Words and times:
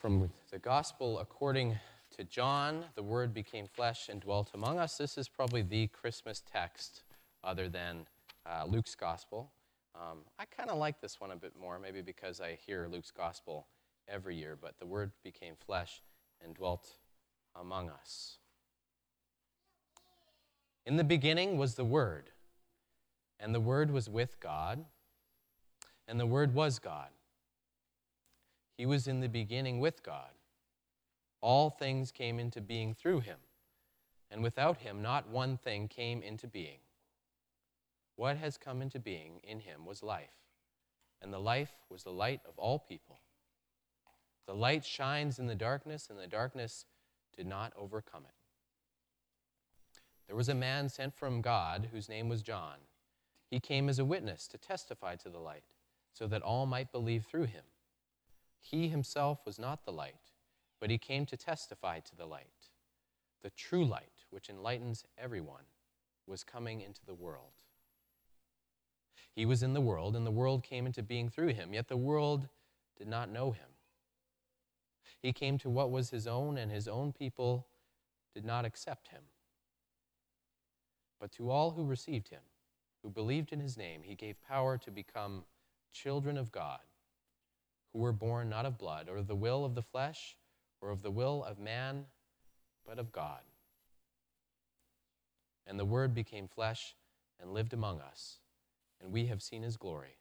From 0.00 0.30
the 0.50 0.58
Gospel 0.58 1.18
according 1.18 1.78
to 2.16 2.24
John, 2.24 2.86
the 2.94 3.02
Word 3.02 3.34
became 3.34 3.66
flesh 3.66 4.08
and 4.08 4.18
dwelt 4.18 4.50
among 4.54 4.78
us. 4.78 4.96
This 4.96 5.18
is 5.18 5.28
probably 5.28 5.60
the 5.60 5.88
Christmas 5.88 6.42
text 6.50 7.02
other 7.44 7.68
than 7.68 8.06
uh, 8.46 8.64
Luke's 8.66 8.94
Gospel. 8.94 9.50
Um, 9.94 10.20
I 10.38 10.46
kind 10.46 10.70
of 10.70 10.78
like 10.78 11.02
this 11.02 11.20
one 11.20 11.32
a 11.32 11.36
bit 11.36 11.52
more, 11.60 11.78
maybe 11.78 12.00
because 12.00 12.40
I 12.40 12.56
hear 12.66 12.88
Luke's 12.90 13.10
Gospel 13.10 13.66
every 14.08 14.36
year, 14.36 14.56
but 14.58 14.78
the 14.78 14.86
Word 14.86 15.12
became 15.22 15.52
flesh 15.66 16.00
and 16.42 16.54
dwelt 16.54 16.94
among 17.54 17.90
us. 17.90 18.38
In 20.86 20.96
the 20.96 21.04
beginning 21.04 21.58
was 21.58 21.74
the 21.74 21.84
Word, 21.84 22.30
and 23.38 23.54
the 23.54 23.60
Word 23.60 23.90
was 23.90 24.08
with 24.08 24.40
God, 24.40 24.82
and 26.08 26.18
the 26.18 26.24
Word 26.24 26.54
was 26.54 26.78
God. 26.78 27.10
He 28.80 28.86
was 28.86 29.06
in 29.06 29.20
the 29.20 29.28
beginning 29.28 29.78
with 29.78 30.02
God. 30.02 30.30
All 31.42 31.68
things 31.68 32.10
came 32.10 32.38
into 32.38 32.62
being 32.62 32.94
through 32.94 33.20
him, 33.20 33.36
and 34.30 34.42
without 34.42 34.78
him, 34.78 35.02
not 35.02 35.28
one 35.28 35.58
thing 35.58 35.86
came 35.86 36.22
into 36.22 36.46
being. 36.46 36.78
What 38.16 38.38
has 38.38 38.56
come 38.56 38.80
into 38.80 38.98
being 38.98 39.40
in 39.44 39.60
him 39.60 39.84
was 39.84 40.02
life, 40.02 40.32
and 41.20 41.30
the 41.30 41.38
life 41.38 41.74
was 41.90 42.04
the 42.04 42.10
light 42.10 42.40
of 42.48 42.54
all 42.56 42.78
people. 42.78 43.20
The 44.46 44.54
light 44.54 44.86
shines 44.86 45.38
in 45.38 45.46
the 45.46 45.54
darkness, 45.54 46.08
and 46.08 46.18
the 46.18 46.26
darkness 46.26 46.86
did 47.36 47.46
not 47.46 47.74
overcome 47.76 48.22
it. 48.24 48.34
There 50.26 50.36
was 50.36 50.48
a 50.48 50.54
man 50.54 50.88
sent 50.88 51.14
from 51.14 51.42
God 51.42 51.90
whose 51.92 52.08
name 52.08 52.30
was 52.30 52.40
John. 52.40 52.78
He 53.50 53.60
came 53.60 53.90
as 53.90 53.98
a 53.98 54.06
witness 54.06 54.48
to 54.48 54.56
testify 54.56 55.16
to 55.16 55.28
the 55.28 55.38
light, 55.38 55.64
so 56.14 56.26
that 56.28 56.40
all 56.40 56.64
might 56.64 56.90
believe 56.90 57.26
through 57.26 57.44
him. 57.44 57.64
He 58.60 58.88
himself 58.88 59.44
was 59.44 59.58
not 59.58 59.84
the 59.84 59.92
light, 59.92 60.32
but 60.80 60.90
he 60.90 60.98
came 60.98 61.26
to 61.26 61.36
testify 61.36 62.00
to 62.00 62.16
the 62.16 62.26
light. 62.26 62.68
The 63.42 63.50
true 63.50 63.84
light, 63.84 64.24
which 64.30 64.48
enlightens 64.48 65.04
everyone, 65.18 65.64
was 66.26 66.44
coming 66.44 66.80
into 66.80 67.04
the 67.04 67.14
world. 67.14 67.52
He 69.34 69.46
was 69.46 69.62
in 69.62 69.72
the 69.72 69.80
world, 69.80 70.14
and 70.14 70.26
the 70.26 70.30
world 70.30 70.62
came 70.62 70.86
into 70.86 71.02
being 71.02 71.30
through 71.30 71.54
him, 71.54 71.72
yet 71.72 71.88
the 71.88 71.96
world 71.96 72.48
did 72.96 73.08
not 73.08 73.30
know 73.30 73.52
him. 73.52 73.68
He 75.22 75.32
came 75.32 75.58
to 75.58 75.70
what 75.70 75.90
was 75.90 76.10
his 76.10 76.26
own, 76.26 76.58
and 76.58 76.70
his 76.70 76.86
own 76.86 77.12
people 77.12 77.66
did 78.34 78.44
not 78.44 78.64
accept 78.64 79.08
him. 79.08 79.22
But 81.18 81.32
to 81.32 81.50
all 81.50 81.72
who 81.72 81.84
received 81.84 82.28
him, 82.28 82.42
who 83.02 83.10
believed 83.10 83.52
in 83.52 83.60
his 83.60 83.76
name, 83.76 84.02
he 84.02 84.14
gave 84.14 84.42
power 84.42 84.78
to 84.78 84.90
become 84.90 85.44
children 85.92 86.36
of 86.36 86.52
God 86.52 86.80
who 87.92 87.98
were 87.98 88.12
born 88.12 88.48
not 88.48 88.66
of 88.66 88.78
blood, 88.78 89.08
or 89.08 89.16
of 89.18 89.26
the 89.26 89.34
will 89.34 89.64
of 89.64 89.74
the 89.74 89.82
flesh, 89.82 90.36
or 90.80 90.90
of 90.90 91.02
the 91.02 91.10
will 91.10 91.44
of 91.44 91.58
man, 91.58 92.06
but 92.86 92.98
of 92.98 93.12
God. 93.12 93.40
And 95.66 95.78
the 95.78 95.84
Word 95.84 96.14
became 96.14 96.48
flesh 96.48 96.94
and 97.40 97.52
lived 97.52 97.72
among 97.72 98.00
us, 98.00 98.38
and 99.00 99.12
we 99.12 99.26
have 99.26 99.42
seen 99.42 99.62
his 99.62 99.76
glory, 99.76 100.18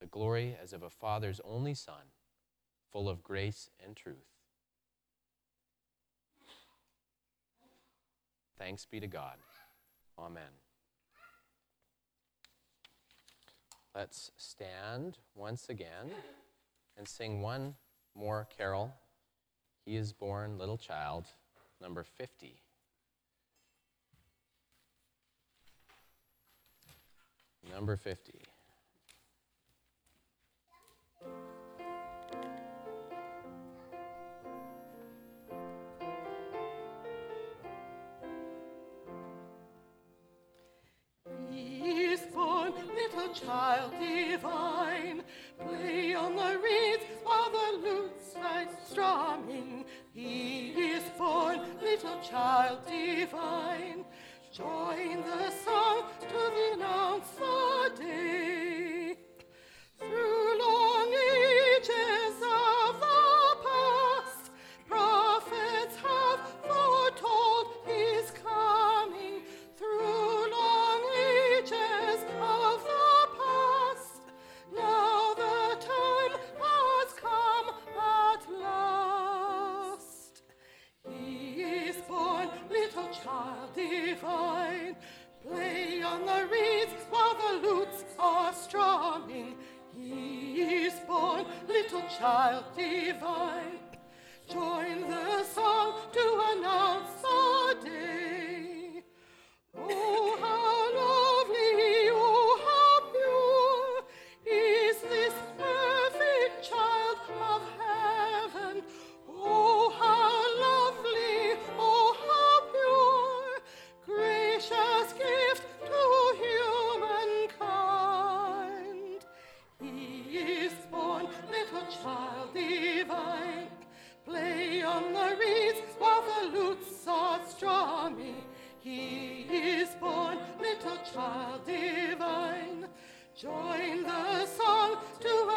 the 0.00 0.06
glory 0.06 0.56
as 0.60 0.72
of 0.72 0.82
a 0.82 0.90
Father's 0.90 1.40
only 1.44 1.74
Son, 1.74 2.12
full 2.90 3.08
of 3.08 3.22
grace 3.22 3.70
and 3.84 3.96
truth. 3.96 4.16
Thanks 8.58 8.84
be 8.84 8.98
to 8.98 9.06
God. 9.06 9.36
Amen. 10.18 10.42
Let's 13.94 14.32
stand 14.36 15.18
once 15.34 15.68
again 15.68 16.10
and 16.98 17.06
sing 17.06 17.40
one 17.40 17.76
more 18.16 18.48
carol. 18.56 18.92
He 19.84 19.96
is 19.96 20.12
born, 20.12 20.58
little 20.58 20.76
child, 20.76 21.26
number 21.80 22.02
50. 22.02 22.60
Number 27.72 27.96
50. 27.96 28.32
He 41.50 42.04
is 42.04 42.20
born, 42.34 42.72
little 42.94 43.32
child 43.32 43.92
divine. 44.00 45.22
Play 45.58 46.14
on 46.14 46.36
the 46.36 46.58
reeds 46.62 47.04
while 47.24 47.50
the 47.50 47.78
lutes 47.82 48.34
are 48.36 48.66
strumming. 48.88 49.84
He 50.12 50.70
is 50.70 51.02
born, 51.18 51.60
little 51.82 52.20
child 52.20 52.78
divine. 52.86 54.04
Join 54.52 55.22
the 55.22 55.50
song 55.50 56.04
to 56.20 56.74
announce 56.74 57.30
the 57.30 58.02
day. 58.02 58.57
Child 92.18 92.64
divine. 92.76 93.78
Join 94.50 95.08
the 95.08 95.44
song 95.44 95.94
to 96.12 96.42
announce 96.52 97.17
born, 130.80 130.92
little 130.92 131.12
child 131.12 131.66
divine. 131.66 132.88
Join 133.36 134.02
the 134.02 134.46
song 134.46 134.96
to 135.20 135.47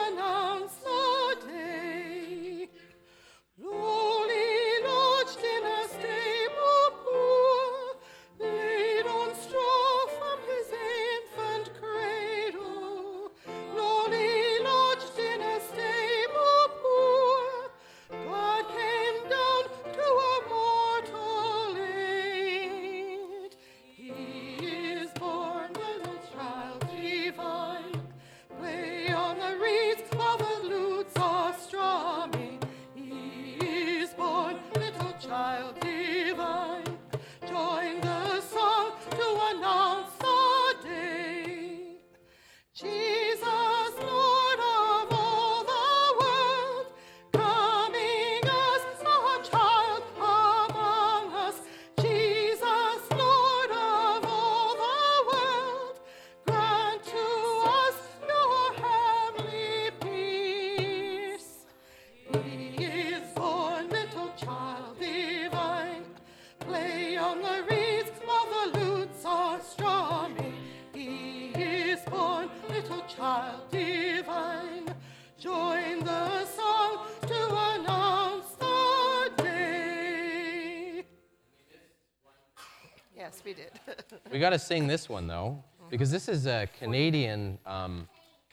got 84.41 84.49
to 84.49 84.59
sing 84.59 84.87
this 84.87 85.07
one 85.07 85.27
though, 85.27 85.63
because 85.89 86.09
this 86.09 86.27
is 86.27 86.47
a 86.47 86.67
Canadian 86.79 87.59
um, 87.65 88.09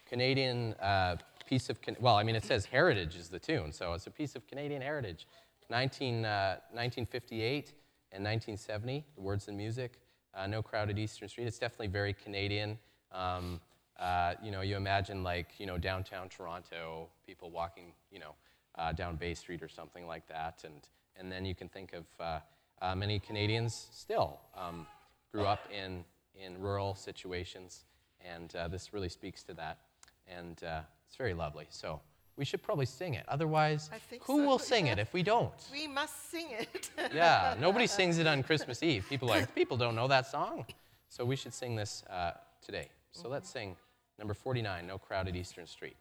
Canadian 0.07 0.75
uh, 0.75 1.17
piece 1.49 1.71
of 1.71 1.79
well, 1.99 2.17
I 2.17 2.23
mean 2.23 2.37
it 2.37 2.45
says 2.45 2.67
heritage 2.67 3.17
is 3.17 3.29
the 3.29 3.39
tune, 3.39 3.73
so 3.73 3.95
it's 3.95 4.07
a 4.07 4.11
piece 4.11 4.37
of 4.37 4.47
Canadian 4.47 4.83
heritage. 4.83 5.27
19, 5.71 6.25
uh, 6.25 6.57
1958 6.73 7.73
and 8.13 8.25
1970, 8.25 9.05
the 9.15 9.21
words 9.21 9.49
and 9.49 9.57
music. 9.57 10.01
Uh, 10.35 10.47
no 10.47 10.63
crowded 10.63 10.99
Eastern 10.99 11.29
Street. 11.29 11.47
It's 11.47 11.59
definitely 11.59 11.89
very 11.89 12.15
Canadian. 12.15 12.79
Um, 13.13 13.61
uh, 13.99 14.35
you 14.43 14.51
know, 14.51 14.61
you 14.61 14.77
imagine 14.77 15.23
like 15.23 15.49
you 15.59 15.67
know 15.67 15.79
downtown 15.79 16.29
Toronto, 16.29 17.09
people 17.27 17.51
walking, 17.51 17.93
you 18.13 18.19
know, 18.19 18.35
uh, 18.77 18.93
down 18.93 19.17
Bay 19.17 19.35
Street 19.35 19.63
or 19.63 19.69
something 19.69 20.07
like 20.07 20.29
that, 20.29 20.65
and 20.65 20.87
and 21.17 21.33
then 21.33 21.47
you 21.47 21.55
can 21.55 21.69
think 21.69 21.95
of 21.95 22.05
uh, 22.21 22.95
many 22.95 23.19
Canadians 23.19 23.89
still 23.91 24.39
um, 24.57 24.87
grew 25.33 25.45
up 25.45 25.61
in 25.73 26.05
in 26.35 26.61
rural 26.61 26.95
situations, 26.95 27.85
and 28.21 28.55
uh, 28.55 28.69
this 28.69 28.93
really 28.93 29.09
speaks 29.09 29.43
to 29.43 29.55
that, 29.55 29.79
and 30.29 30.63
uh, 30.63 30.81
it's 31.07 31.17
very 31.17 31.35
lovely. 31.35 31.67
So 31.71 32.01
we 32.37 32.45
should 32.45 32.63
probably 32.63 32.87
sing 32.87 33.15
it. 33.15 33.25
Otherwise, 33.29 33.91
who 34.21 34.39
so, 34.39 34.47
will 34.47 34.59
sing 34.59 34.87
it 34.87 34.99
if 34.99 35.13
we 35.13 35.23
don't? 35.23 35.53
we 35.73 35.89
must 35.89 36.31
sing 36.31 36.47
it. 36.51 36.91
Yeah, 37.13 37.57
nobody 37.59 37.87
sings 37.87 38.19
it 38.19 38.27
on 38.27 38.43
Christmas 38.43 38.83
Eve. 38.83 39.07
People 39.09 39.31
are 39.31 39.41
like 39.41 39.55
people 39.55 39.77
don't 39.77 39.95
know 39.97 40.09
that 40.09 40.27
song, 40.27 40.65
so 41.09 41.25
we 41.25 41.37
should 41.37 41.55
sing 41.55 41.75
this 41.75 42.05
uh, 42.11 42.33
today. 42.63 42.89
So 43.13 43.29
let's 43.29 43.49
sing 43.49 43.77
number 44.19 44.35
49, 44.35 44.87
"No 44.87 44.99
Crowded 44.99 45.35
Eastern 45.37 45.67
Street." 45.67 45.97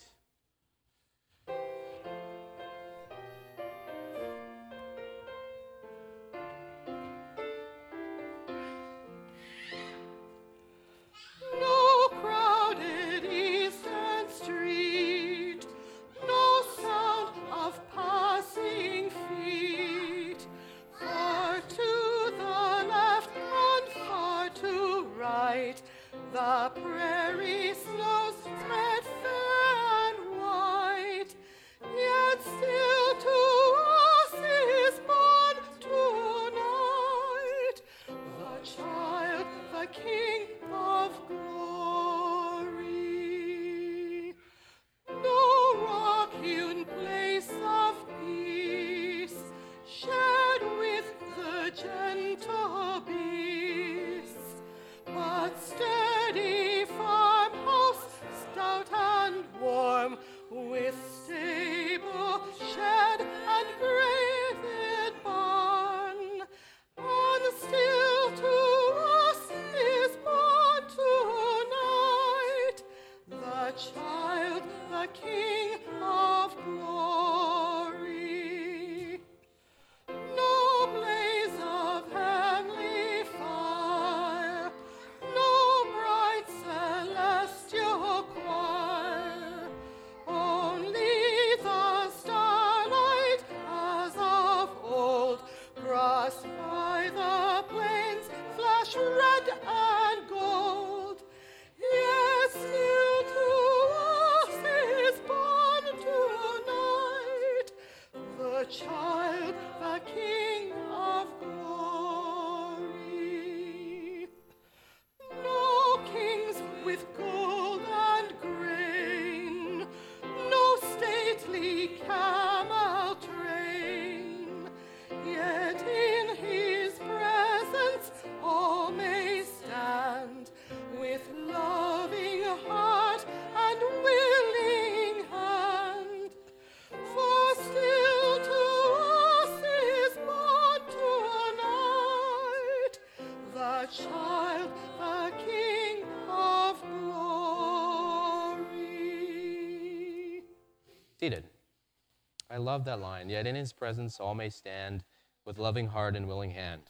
Love 152.67 152.83
that 152.83 152.99
line. 152.99 153.29
Yet 153.29 153.47
in 153.47 153.55
his 153.55 153.71
presence 153.71 154.19
all 154.19 154.35
may 154.35 154.49
stand 154.49 155.05
with 155.45 155.57
loving 155.57 155.87
heart 155.87 156.17
and 156.17 156.27
willing 156.27 156.51
hand. 156.51 156.81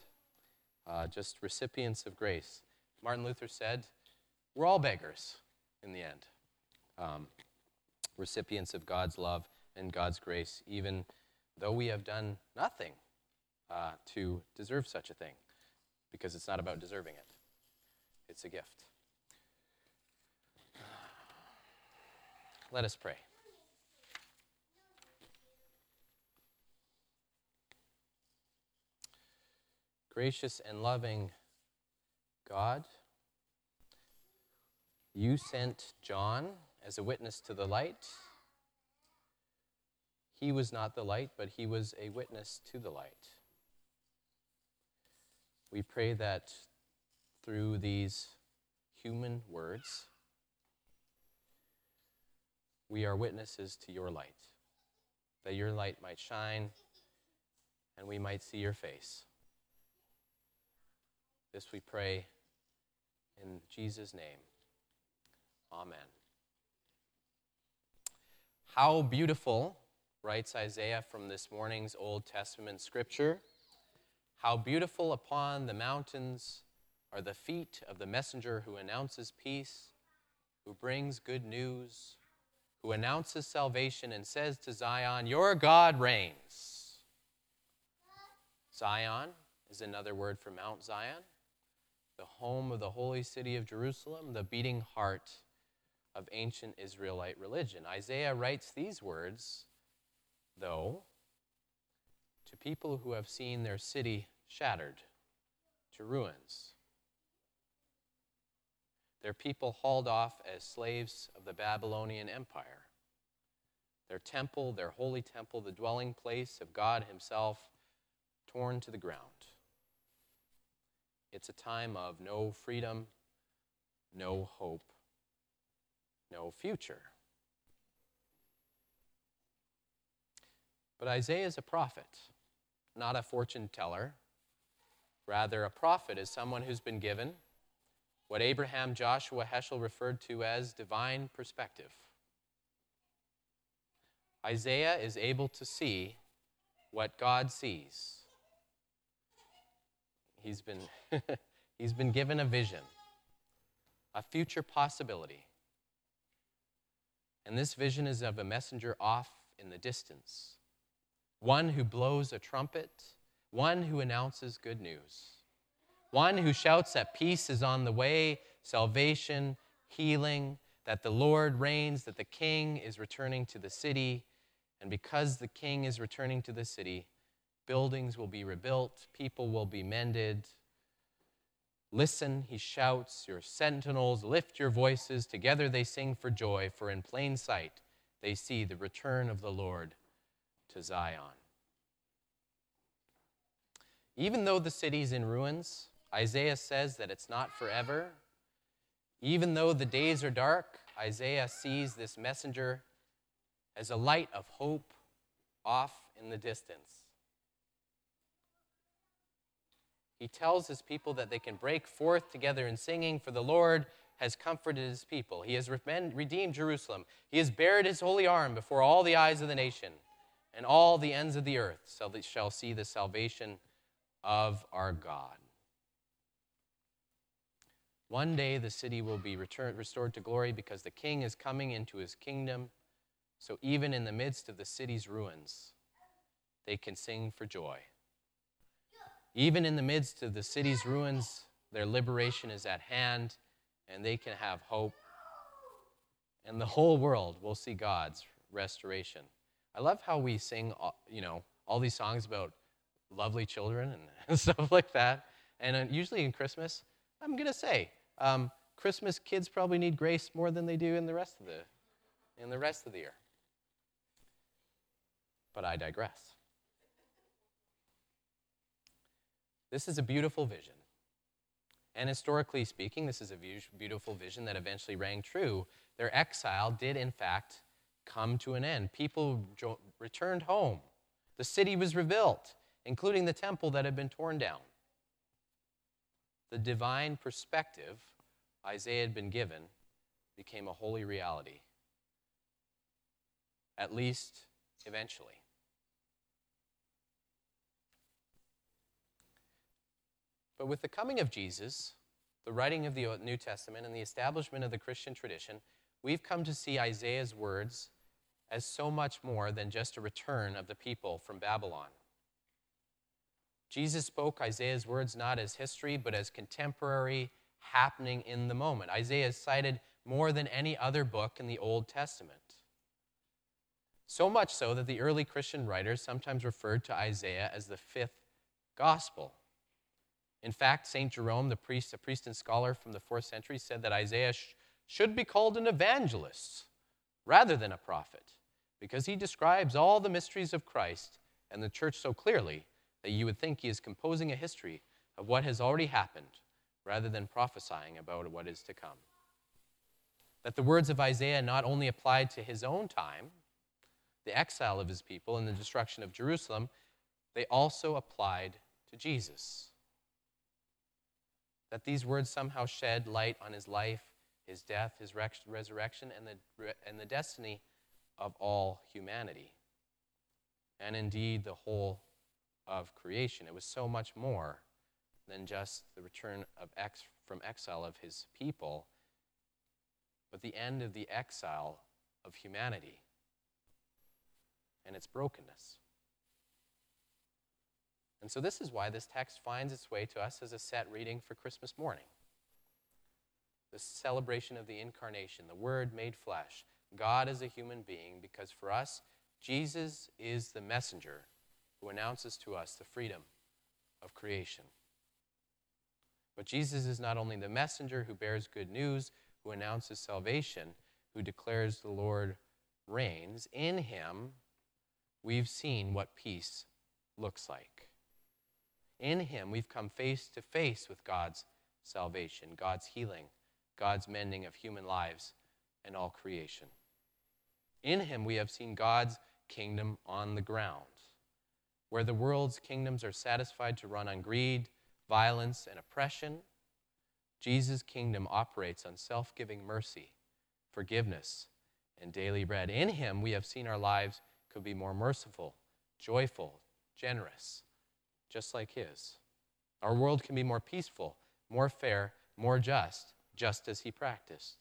Uh, 0.87 1.05
just 1.05 1.37
recipients 1.43 2.07
of 2.07 2.15
grace. 2.15 2.63
Martin 3.03 3.23
Luther 3.23 3.47
said, 3.47 3.85
We're 4.55 4.65
all 4.65 4.79
beggars 4.79 5.37
in 5.83 5.93
the 5.93 6.01
end. 6.01 6.25
Um, 6.97 7.27
recipients 8.17 8.73
of 8.73 8.87
God's 8.87 9.19
love 9.19 9.45
and 9.75 9.93
God's 9.93 10.17
grace, 10.17 10.63
even 10.65 11.05
though 11.59 11.71
we 11.71 11.85
have 11.87 12.03
done 12.03 12.37
nothing 12.55 12.93
uh, 13.69 13.91
to 14.15 14.41
deserve 14.55 14.87
such 14.87 15.11
a 15.11 15.13
thing, 15.13 15.33
because 16.11 16.33
it's 16.33 16.47
not 16.47 16.59
about 16.59 16.79
deserving 16.79 17.13
it, 17.13 17.25
it's 18.27 18.43
a 18.45 18.49
gift. 18.49 18.83
Let 22.71 22.83
us 22.83 22.95
pray. 22.95 23.17
Gracious 30.17 30.59
and 30.67 30.81
loving 30.81 31.29
God, 32.49 32.85
you 35.13 35.37
sent 35.37 35.93
John 36.01 36.47
as 36.83 36.97
a 36.97 37.03
witness 37.03 37.39
to 37.41 37.53
the 37.53 37.67
light. 37.67 38.03
He 40.39 40.51
was 40.51 40.73
not 40.73 40.95
the 40.95 41.05
light, 41.05 41.29
but 41.37 41.49
he 41.49 41.67
was 41.67 41.93
a 42.01 42.09
witness 42.09 42.61
to 42.71 42.79
the 42.79 42.89
light. 42.89 43.27
We 45.71 45.83
pray 45.83 46.13
that 46.13 46.49
through 47.45 47.77
these 47.77 48.29
human 48.99 49.43
words, 49.47 50.07
we 52.89 53.05
are 53.05 53.15
witnesses 53.15 53.77
to 53.85 53.91
your 53.91 54.09
light, 54.09 54.47
that 55.45 55.53
your 55.53 55.73
light 55.73 55.97
might 56.01 56.19
shine 56.19 56.71
and 57.99 58.07
we 58.07 58.17
might 58.17 58.41
see 58.41 58.57
your 58.57 58.73
face. 58.73 59.25
This 61.53 61.71
we 61.71 61.79
pray 61.79 62.27
in 63.41 63.61
Jesus' 63.73 64.13
name. 64.13 64.39
Amen. 65.71 65.97
How 68.75 69.01
beautiful, 69.01 69.77
writes 70.21 70.55
Isaiah 70.55 71.03
from 71.09 71.29
this 71.29 71.49
morning's 71.51 71.95
Old 71.97 72.25
Testament 72.25 72.81
scripture, 72.81 73.41
how 74.37 74.57
beautiful 74.57 75.13
upon 75.13 75.65
the 75.65 75.73
mountains 75.73 76.61
are 77.11 77.21
the 77.21 77.33
feet 77.33 77.81
of 77.89 77.97
the 77.97 78.05
messenger 78.05 78.63
who 78.65 78.75
announces 78.75 79.31
peace, 79.31 79.93
who 80.65 80.73
brings 80.73 81.17
good 81.17 81.45
news, 81.45 82.17
who 82.83 82.91
announces 82.91 83.47
salvation 83.47 84.11
and 84.11 84.27
says 84.27 84.57
to 84.57 84.73
Zion, 84.73 85.25
Your 85.25 85.55
God 85.55 85.99
reigns. 85.99 86.99
Zion 88.75 89.29
is 89.71 89.81
another 89.81 90.13
word 90.13 90.37
for 90.39 90.51
Mount 90.51 90.83
Zion. 90.83 91.23
The 92.17 92.25
home 92.25 92.71
of 92.71 92.79
the 92.79 92.91
holy 92.91 93.23
city 93.23 93.55
of 93.55 93.65
Jerusalem, 93.65 94.33
the 94.33 94.43
beating 94.43 94.81
heart 94.81 95.31
of 96.15 96.27
ancient 96.31 96.75
Israelite 96.77 97.39
religion. 97.39 97.83
Isaiah 97.87 98.33
writes 98.33 98.71
these 98.71 99.03
words, 99.03 99.65
though, 100.59 101.03
to 102.49 102.57
people 102.57 103.01
who 103.03 103.13
have 103.13 103.27
seen 103.27 103.63
their 103.63 103.77
city 103.77 104.27
shattered 104.47 105.01
to 105.95 106.03
ruins. 106.03 106.73
Their 109.21 109.33
people 109.33 109.73
hauled 109.81 110.07
off 110.07 110.41
as 110.55 110.63
slaves 110.63 111.29
of 111.35 111.45
the 111.45 111.53
Babylonian 111.53 112.29
Empire. 112.29 112.87
Their 114.09 114.19
temple, 114.19 114.71
their 114.71 114.91
holy 114.91 115.21
temple, 115.21 115.61
the 115.61 115.71
dwelling 115.71 116.13
place 116.13 116.59
of 116.61 116.73
God 116.73 117.05
Himself, 117.09 117.59
torn 118.47 118.79
to 118.81 118.91
the 118.91 118.97
ground. 118.97 119.36
It's 121.37 121.49
a 121.49 121.53
time 121.53 121.95
of 121.95 122.19
no 122.19 122.49
freedom, 122.49 123.05
no 124.11 124.49
hope, 124.57 124.91
no 126.31 126.51
future. 126.57 127.01
But 130.97 131.07
Isaiah 131.07 131.45
is 131.45 131.55
a 131.55 131.61
prophet, 131.61 132.07
not 132.95 133.15
a 133.15 133.21
fortune 133.21 133.69
teller. 133.71 134.15
Rather, 135.27 135.63
a 135.63 135.69
prophet 135.69 136.17
is 136.17 136.31
someone 136.31 136.63
who's 136.63 136.79
been 136.79 136.97
given 136.97 137.33
what 138.29 138.41
Abraham 138.41 138.95
Joshua 138.95 139.45
Heschel 139.45 139.79
referred 139.79 140.19
to 140.21 140.43
as 140.43 140.73
divine 140.73 141.29
perspective. 141.35 141.93
Isaiah 144.43 144.97
is 144.97 145.17
able 145.17 145.49
to 145.49 145.65
see 145.65 146.15
what 146.89 147.19
God 147.19 147.51
sees. 147.51 148.26
He's 150.47 150.61
been, 150.61 150.79
he's 151.77 151.91
been 151.91 152.13
given 152.13 152.39
a 152.39 152.45
vision, 152.45 152.79
a 154.15 154.23
future 154.23 154.63
possibility. 154.63 155.45
And 157.45 157.57
this 157.57 157.73
vision 157.73 158.07
is 158.07 158.21
of 158.21 158.39
a 158.39 158.45
messenger 158.45 158.95
off 158.97 159.29
in 159.59 159.69
the 159.69 159.77
distance, 159.77 160.53
one 161.41 161.67
who 161.67 161.83
blows 161.83 162.31
a 162.31 162.39
trumpet, 162.39 162.89
one 163.51 163.83
who 163.83 163.99
announces 163.99 164.57
good 164.57 164.79
news, 164.79 165.31
one 166.11 166.37
who 166.37 166.53
shouts 166.53 166.93
that 166.93 167.13
peace 167.13 167.49
is 167.49 167.61
on 167.61 167.83
the 167.83 167.91
way, 167.91 168.39
salvation, 168.63 169.57
healing, 169.85 170.59
that 170.85 171.03
the 171.03 171.11
Lord 171.11 171.59
reigns, 171.59 172.05
that 172.05 172.15
the 172.15 172.23
king 172.23 172.77
is 172.77 172.97
returning 172.97 173.45
to 173.47 173.59
the 173.59 173.69
city. 173.69 174.23
And 174.79 174.89
because 174.89 175.39
the 175.39 175.49
king 175.49 175.83
is 175.83 175.99
returning 175.99 176.41
to 176.43 176.53
the 176.53 176.63
city, 176.63 177.05
buildings 177.67 178.17
will 178.17 178.27
be 178.27 178.43
rebuilt, 178.43 179.07
people 179.15 179.49
will 179.49 179.65
be 179.65 179.83
mended. 179.83 180.47
Listen, 181.91 182.45
he 182.49 182.57
shouts, 182.57 183.25
your 183.27 183.41
sentinels, 183.41 184.23
lift 184.23 184.59
your 184.59 184.69
voices. 184.69 185.25
Together 185.25 185.69
they 185.69 185.83
sing 185.83 186.15
for 186.15 186.29
joy, 186.29 186.71
for 186.75 186.89
in 186.89 187.01
plain 187.01 187.37
sight 187.37 187.81
they 188.21 188.33
see 188.33 188.63
the 188.63 188.75
return 188.75 189.29
of 189.29 189.41
the 189.41 189.51
Lord 189.51 189.95
to 190.73 190.81
Zion. 190.81 191.37
Even 194.15 194.45
though 194.45 194.59
the 194.59 194.71
city's 194.71 195.11
in 195.11 195.25
ruins, 195.25 195.89
Isaiah 196.13 196.55
says 196.55 196.97
that 196.97 197.11
it's 197.11 197.29
not 197.29 197.51
forever. 197.51 198.07
Even 199.21 199.53
though 199.53 199.73
the 199.73 199.85
days 199.85 200.23
are 200.23 200.31
dark, 200.31 200.79
Isaiah 200.99 201.47
sees 201.47 201.93
this 201.93 202.17
messenger 202.17 202.83
as 203.75 203.91
a 203.91 203.95
light 203.95 204.29
of 204.33 204.47
hope 204.47 204.93
off 205.63 205.93
in 206.21 206.29
the 206.29 206.37
distance. 206.37 206.96
He 210.19 210.27
tells 210.27 210.67
his 210.67 210.81
people 210.81 211.13
that 211.13 211.29
they 211.29 211.39
can 211.39 211.55
break 211.55 211.87
forth 211.87 212.31
together 212.31 212.67
in 212.67 212.77
singing, 212.77 213.19
for 213.19 213.31
the 213.31 213.43
Lord 213.43 213.85
has 214.17 214.35
comforted 214.35 214.89
his 214.89 215.03
people. 215.03 215.43
He 215.43 215.53
has 215.53 215.69
redeemed 215.69 216.53
Jerusalem. 216.55 217.05
He 217.29 217.37
has 217.37 217.51
bared 217.51 217.85
his 217.85 217.99
holy 217.99 218.25
arm 218.25 218.55
before 218.55 218.81
all 218.81 219.03
the 219.03 219.15
eyes 219.15 219.41
of 219.41 219.47
the 219.47 219.53
nation, 219.55 219.93
and 220.55 220.65
all 220.65 220.97
the 220.97 221.13
ends 221.13 221.35
of 221.35 221.45
the 221.45 221.59
earth 221.59 221.99
shall 222.21 222.49
see 222.49 222.73
the 222.73 222.83
salvation 222.83 223.57
of 224.23 224.65
our 224.73 224.91
God. 224.91 225.37
One 228.09 228.35
day 228.35 228.57
the 228.57 228.71
city 228.71 229.01
will 229.01 229.17
be 229.19 229.35
returned, 229.35 229.77
restored 229.77 230.13
to 230.15 230.19
glory 230.21 230.51
because 230.51 230.81
the 230.81 230.89
king 230.89 231.21
is 231.21 231.35
coming 231.35 231.71
into 231.71 231.97
his 231.97 232.15
kingdom. 232.15 232.69
So 233.37 233.59
even 233.61 233.93
in 233.93 234.05
the 234.05 234.11
midst 234.11 234.49
of 234.49 234.57
the 234.57 234.65
city's 234.65 235.07
ruins, 235.07 235.73
they 236.65 236.77
can 236.77 236.95
sing 236.95 237.31
for 237.35 237.45
joy. 237.45 237.79
Even 239.37 239.65
in 239.65 239.75
the 239.75 239.83
midst 239.83 240.23
of 240.23 240.33
the 240.33 240.41
city's 240.41 240.83
ruins, 240.83 241.41
their 241.71 241.85
liberation 241.85 242.49
is 242.49 242.65
at 242.65 242.81
hand 242.81 243.35
and 243.87 244.03
they 244.03 244.17
can 244.17 244.33
have 244.39 244.61
hope. 244.61 244.95
And 246.43 246.59
the 246.59 246.65
whole 246.65 246.97
world 246.97 247.35
will 247.39 247.53
see 247.53 247.75
God's 247.75 248.25
restoration. 248.51 249.21
I 249.75 249.81
love 249.81 249.99
how 250.03 250.17
we 250.17 250.39
sing, 250.39 250.73
uh, 250.81 250.89
you 251.07 251.21
know, 251.21 251.43
all 251.67 251.79
these 251.79 251.93
songs 251.93 252.25
about 252.25 252.51
lovely 253.11 253.45
children 253.45 253.93
and 254.27 254.39
stuff 254.39 254.71
like 254.71 254.91
that. 254.93 255.25
And 255.59 255.75
uh, 255.75 255.85
usually 255.91 256.25
in 256.25 256.31
Christmas, 256.31 256.81
I'm 257.21 257.35
going 257.35 257.45
to 257.45 257.53
say, 257.53 257.91
um, 258.17 258.49
Christmas 258.75 259.19
kids 259.19 259.47
probably 259.47 259.77
need 259.77 259.97
grace 259.97 260.31
more 260.33 260.49
than 260.49 260.65
they 260.65 260.77
do 260.77 260.95
in 260.95 261.05
the 261.05 261.13
rest 261.13 261.39
of 261.39 261.45
the 261.45 261.59
in 262.41 262.49
the 262.49 262.57
rest 262.57 262.87
of 262.87 262.91
the 262.91 262.99
year. 262.99 263.13
But 265.53 265.63
I 265.63 265.75
digress. 265.75 266.36
This 269.71 269.87
is 269.87 269.97
a 269.97 270.03
beautiful 270.03 270.45
vision. 270.45 270.73
And 271.95 272.07
historically 272.07 272.63
speaking, 272.63 273.05
this 273.05 273.21
is 273.21 273.31
a 273.31 273.37
beautiful 273.77 274.15
vision 274.15 274.45
that 274.45 274.55
eventually 274.55 274.95
rang 274.95 275.21
true. 275.21 275.65
Their 275.97 276.15
exile 276.15 276.71
did, 276.71 276.95
in 276.95 277.11
fact, 277.11 277.61
come 278.05 278.37
to 278.39 278.53
an 278.53 278.63
end. 278.63 278.93
People 278.93 279.49
returned 279.99 280.43
home. 280.43 280.79
The 281.37 281.43
city 281.43 281.75
was 281.75 281.95
rebuilt, 281.95 282.53
including 282.85 283.25
the 283.25 283.33
temple 283.33 283.71
that 283.71 283.83
had 283.83 283.95
been 283.95 284.09
torn 284.09 284.37
down. 284.37 284.59
The 286.51 286.59
divine 286.59 287.17
perspective 287.17 287.97
Isaiah 288.65 289.01
had 289.01 289.13
been 289.13 289.29
given 289.29 289.63
became 290.37 290.67
a 290.67 290.73
holy 290.73 291.03
reality, 291.03 291.61
at 293.77 293.93
least 293.93 294.45
eventually. 294.85 295.41
But 300.57 300.67
with 300.67 300.81
the 300.81 300.89
coming 300.89 301.19
of 301.19 301.29
Jesus, 301.29 301.93
the 302.45 302.51
writing 302.51 302.85
of 302.85 302.95
the 302.95 303.17
New 303.23 303.37
Testament, 303.37 303.85
and 303.85 303.95
the 303.95 304.01
establishment 304.01 304.63
of 304.63 304.71
the 304.71 304.77
Christian 304.77 305.13
tradition, 305.13 305.61
we've 306.01 306.23
come 306.23 306.43
to 306.43 306.53
see 306.53 306.79
Isaiah's 306.79 307.35
words 307.35 307.89
as 308.49 308.65
so 308.65 308.89
much 308.89 309.19
more 309.23 309.51
than 309.51 309.69
just 309.69 309.97
a 309.97 310.01
return 310.01 310.55
of 310.55 310.67
the 310.67 310.75
people 310.75 311.19
from 311.19 311.39
Babylon. 311.39 311.89
Jesus 313.69 314.05
spoke 314.05 314.39
Isaiah's 314.41 314.87
words 314.87 315.15
not 315.15 315.39
as 315.39 315.55
history, 315.55 315.97
but 315.97 316.15
as 316.15 316.29
contemporary 316.29 317.31
happening 317.59 318.21
in 318.21 318.47
the 318.47 318.53
moment. 318.53 318.89
Isaiah 318.89 319.27
is 319.27 319.35
cited 319.35 319.81
more 320.05 320.31
than 320.31 320.47
any 320.47 320.77
other 320.77 321.03
book 321.03 321.37
in 321.39 321.47
the 321.47 321.59
Old 321.59 321.89
Testament. 321.89 322.55
So 324.05 324.29
much 324.29 324.53
so 324.55 324.73
that 324.73 324.87
the 324.87 325.01
early 325.01 325.25
Christian 325.25 325.65
writers 325.65 326.01
sometimes 326.01 326.45
referred 326.45 326.85
to 326.85 326.95
Isaiah 326.95 327.51
as 327.53 327.67
the 327.67 327.75
fifth 327.75 328.21
gospel. 328.77 329.33
In 330.43 330.51
fact, 330.51 330.87
St. 330.87 331.11
Jerome, 331.11 331.49
the 331.49 331.55
priest, 331.55 331.93
a 331.93 331.97
priest 331.97 332.27
and 332.27 332.35
scholar 332.35 332.73
from 332.73 332.93
the 332.93 332.99
fourth 332.99 333.25
century, 333.25 333.57
said 333.57 333.81
that 333.81 333.91
Isaiah 333.91 334.33
sh- 334.33 334.55
should 334.85 335.15
be 335.15 335.25
called 335.25 335.57
an 335.57 335.67
evangelist 335.67 336.65
rather 337.25 337.57
than 337.57 337.71
a 337.71 337.77
prophet 337.77 338.33
because 338.79 339.05
he 339.05 339.15
describes 339.15 339.75
all 339.75 339.99
the 339.99 340.09
mysteries 340.09 340.53
of 340.53 340.65
Christ 340.65 341.19
and 341.51 341.61
the 341.61 341.69
church 341.69 341.97
so 341.97 342.13
clearly 342.13 342.65
that 343.03 343.11
you 343.11 343.25
would 343.25 343.39
think 343.39 343.61
he 343.61 343.69
is 343.69 343.79
composing 343.79 344.31
a 344.31 344.35
history 344.35 344.81
of 345.17 345.27
what 345.27 345.43
has 345.43 345.59
already 345.59 345.87
happened 345.87 346.41
rather 346.85 347.09
than 347.09 347.27
prophesying 347.27 347.97
about 347.97 348.31
what 348.31 348.47
is 348.47 348.61
to 348.63 348.73
come. 348.73 348.97
That 350.43 350.55
the 350.55 350.63
words 350.63 350.89
of 350.89 350.99
Isaiah 350.99 351.41
not 351.41 351.65
only 351.65 351.87
applied 351.87 352.29
to 352.31 352.43
his 352.43 352.63
own 352.63 352.87
time, 352.87 353.31
the 354.25 354.37
exile 354.37 354.79
of 354.79 354.87
his 354.87 355.01
people 355.01 355.37
and 355.37 355.47
the 355.47 355.53
destruction 355.53 356.03
of 356.03 356.11
Jerusalem, 356.11 356.69
they 357.33 357.45
also 357.45 357.95
applied 357.95 358.57
to 358.91 358.97
Jesus. 358.97 359.66
That 361.71 361.85
these 361.85 362.05
words 362.05 362.29
somehow 362.29 362.65
shed 362.65 363.07
light 363.07 363.35
on 363.41 363.53
his 363.53 363.67
life, 363.67 364.01
his 364.45 364.61
death, 364.61 364.93
his 364.99 365.13
resurrection, 365.13 366.11
and 366.15 366.25
the, 366.25 366.73
and 366.87 366.99
the 366.99 367.05
destiny 367.05 367.61
of 368.17 368.35
all 368.39 368.81
humanity, 368.91 369.53
and 370.79 370.95
indeed 370.95 371.43
the 371.43 371.53
whole 371.53 372.01
of 372.65 372.95
creation. 372.95 373.47
It 373.47 373.53
was 373.53 373.65
so 373.65 373.87
much 373.87 374.15
more 374.15 374.61
than 375.27 375.45
just 375.45 375.83
the 375.95 376.01
return 376.01 376.45
of 376.61 376.69
ex, 376.77 377.03
from 377.27 377.41
exile 377.47 377.83
of 377.83 377.97
his 377.97 378.27
people, 378.37 378.87
but 380.31 380.41
the 380.41 380.55
end 380.55 380.81
of 380.81 380.93
the 380.93 381.07
exile 381.09 381.81
of 382.23 382.35
humanity 382.35 383.01
and 384.85 384.95
its 384.95 385.07
brokenness. 385.07 385.79
And 388.21 388.31
so, 388.31 388.41
this 388.41 388.61
is 388.61 388.71
why 388.71 388.89
this 388.89 389.07
text 389.11 389.39
finds 389.43 389.71
its 389.71 389.91
way 389.91 390.05
to 390.07 390.19
us 390.19 390.39
as 390.41 390.53
a 390.53 390.59
set 390.59 390.87
reading 390.91 391.21
for 391.25 391.35
Christmas 391.35 391.73
morning. 391.77 392.05
The 393.71 393.79
celebration 393.79 394.57
of 394.57 394.65
the 394.65 394.79
incarnation, 394.79 395.45
the 395.47 395.55
Word 395.55 395.93
made 395.93 396.15
flesh, 396.15 396.65
God 396.95 397.27
as 397.27 397.41
a 397.41 397.47
human 397.47 397.83
being, 397.83 398.19
because 398.21 398.51
for 398.51 398.71
us, 398.71 399.01
Jesus 399.39 400.09
is 400.17 400.49
the 400.49 400.61
messenger 400.61 401.25
who 401.81 401.89
announces 401.89 402.37
to 402.37 402.55
us 402.55 402.73
the 402.73 402.85
freedom 402.85 403.21
of 404.01 404.13
creation. 404.13 404.65
But 406.35 406.45
Jesus 406.45 406.85
is 406.85 406.99
not 406.99 407.17
only 407.17 407.35
the 407.35 407.49
messenger 407.49 408.05
who 408.07 408.13
bears 408.13 408.47
good 408.47 408.69
news, 408.69 409.11
who 409.43 409.51
announces 409.51 409.99
salvation, 409.99 410.69
who 411.13 411.21
declares 411.21 411.79
the 411.79 411.89
Lord 411.89 412.35
reigns. 412.85 413.47
In 413.51 413.79
him, 413.79 414.33
we've 415.23 415.49
seen 415.49 415.93
what 415.93 416.15
peace 416.15 416.65
looks 417.17 417.49
like. 417.49 417.86
In 418.99 419.19
him, 419.19 419.51
we've 419.51 419.69
come 419.69 419.89
face 419.89 420.27
to 420.29 420.41
face 420.41 420.87
with 420.89 421.03
God's 421.03 421.45
salvation, 421.83 422.49
God's 422.55 422.87
healing, 422.87 423.25
God's 423.77 424.07
mending 424.07 424.45
of 424.45 424.55
human 424.55 424.85
lives 424.85 425.33
and 425.85 425.95
all 425.95 426.09
creation. 426.09 426.67
In 427.83 428.01
him, 428.01 428.25
we 428.25 428.35
have 428.35 428.49
seen 428.49 428.75
God's 428.75 429.17
kingdom 429.47 429.97
on 430.05 430.35
the 430.35 430.41
ground, 430.41 430.85
where 431.89 432.03
the 432.03 432.13
world's 432.13 432.59
kingdoms 432.59 433.03
are 433.03 433.11
satisfied 433.11 433.77
to 433.77 433.87
run 433.87 434.07
on 434.07 434.21
greed, 434.21 434.69
violence, 435.07 435.67
and 435.69 435.79
oppression. 435.79 436.39
Jesus' 437.39 437.83
kingdom 437.83 438.27
operates 438.29 438.85
on 438.85 438.97
self 438.97 439.33
giving 439.35 439.65
mercy, 439.65 440.11
forgiveness, 440.71 441.47
and 442.01 442.11
daily 442.11 442.43
bread. 442.43 442.69
In 442.69 442.89
him, 442.89 443.21
we 443.21 443.31
have 443.31 443.45
seen 443.45 443.67
our 443.67 443.77
lives 443.77 444.21
could 444.51 444.63
be 444.63 444.73
more 444.73 444.93
merciful, 444.93 445.55
joyful, 445.99 446.61
generous, 446.97 447.63
just 448.29 448.53
like 448.53 448.71
his. 448.71 449.17
Our 449.81 449.95
world 449.95 450.23
can 450.23 450.35
be 450.35 450.43
more 450.43 450.59
peaceful, 450.59 451.17
more 451.49 451.69
fair, 451.69 452.13
more 452.35 452.59
just, 452.59 453.13
just 453.35 453.67
as 453.67 453.81
he 453.81 453.91
practiced. 453.91 454.57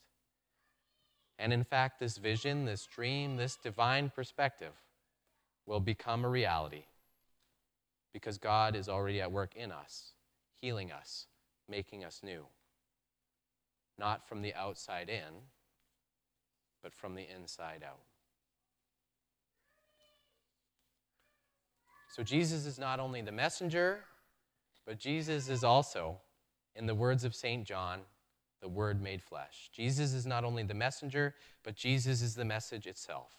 And 1.39 1.53
in 1.53 1.63
fact, 1.63 1.99
this 1.99 2.17
vision, 2.17 2.65
this 2.65 2.85
dream, 2.85 3.35
this 3.35 3.55
divine 3.55 4.09
perspective 4.09 4.73
will 5.65 5.79
become 5.79 6.25
a 6.25 6.29
reality 6.29 6.85
because 8.13 8.37
God 8.37 8.75
is 8.75 8.89
already 8.89 9.21
at 9.21 9.31
work 9.31 9.55
in 9.55 9.71
us, 9.71 10.13
healing 10.61 10.91
us, 10.91 11.27
making 11.69 12.03
us 12.03 12.21
new. 12.23 12.45
Not 13.99 14.27
from 14.27 14.41
the 14.41 14.53
outside 14.55 15.09
in, 15.09 15.43
but 16.81 16.93
from 16.93 17.15
the 17.15 17.27
inside 17.35 17.83
out. 17.85 18.06
So 22.07 22.23
Jesus 22.23 22.65
is 22.65 22.79
not 22.79 22.99
only 22.99 23.21
the 23.21 23.31
messenger, 23.31 23.99
but 24.85 24.97
Jesus 24.97 25.49
is 25.49 25.63
also, 25.63 26.17
in 26.75 26.85
the 26.85 26.95
words 26.95 27.23
of 27.23 27.35
St. 27.35 27.65
John, 27.65 28.01
the 28.61 28.69
Word 28.69 29.01
made 29.01 29.21
flesh. 29.21 29.69
Jesus 29.71 30.13
is 30.13 30.25
not 30.25 30.43
only 30.43 30.63
the 30.63 30.73
messenger, 30.73 31.35
but 31.63 31.75
Jesus 31.75 32.21
is 32.21 32.35
the 32.35 32.45
message 32.45 32.87
itself. 32.87 33.31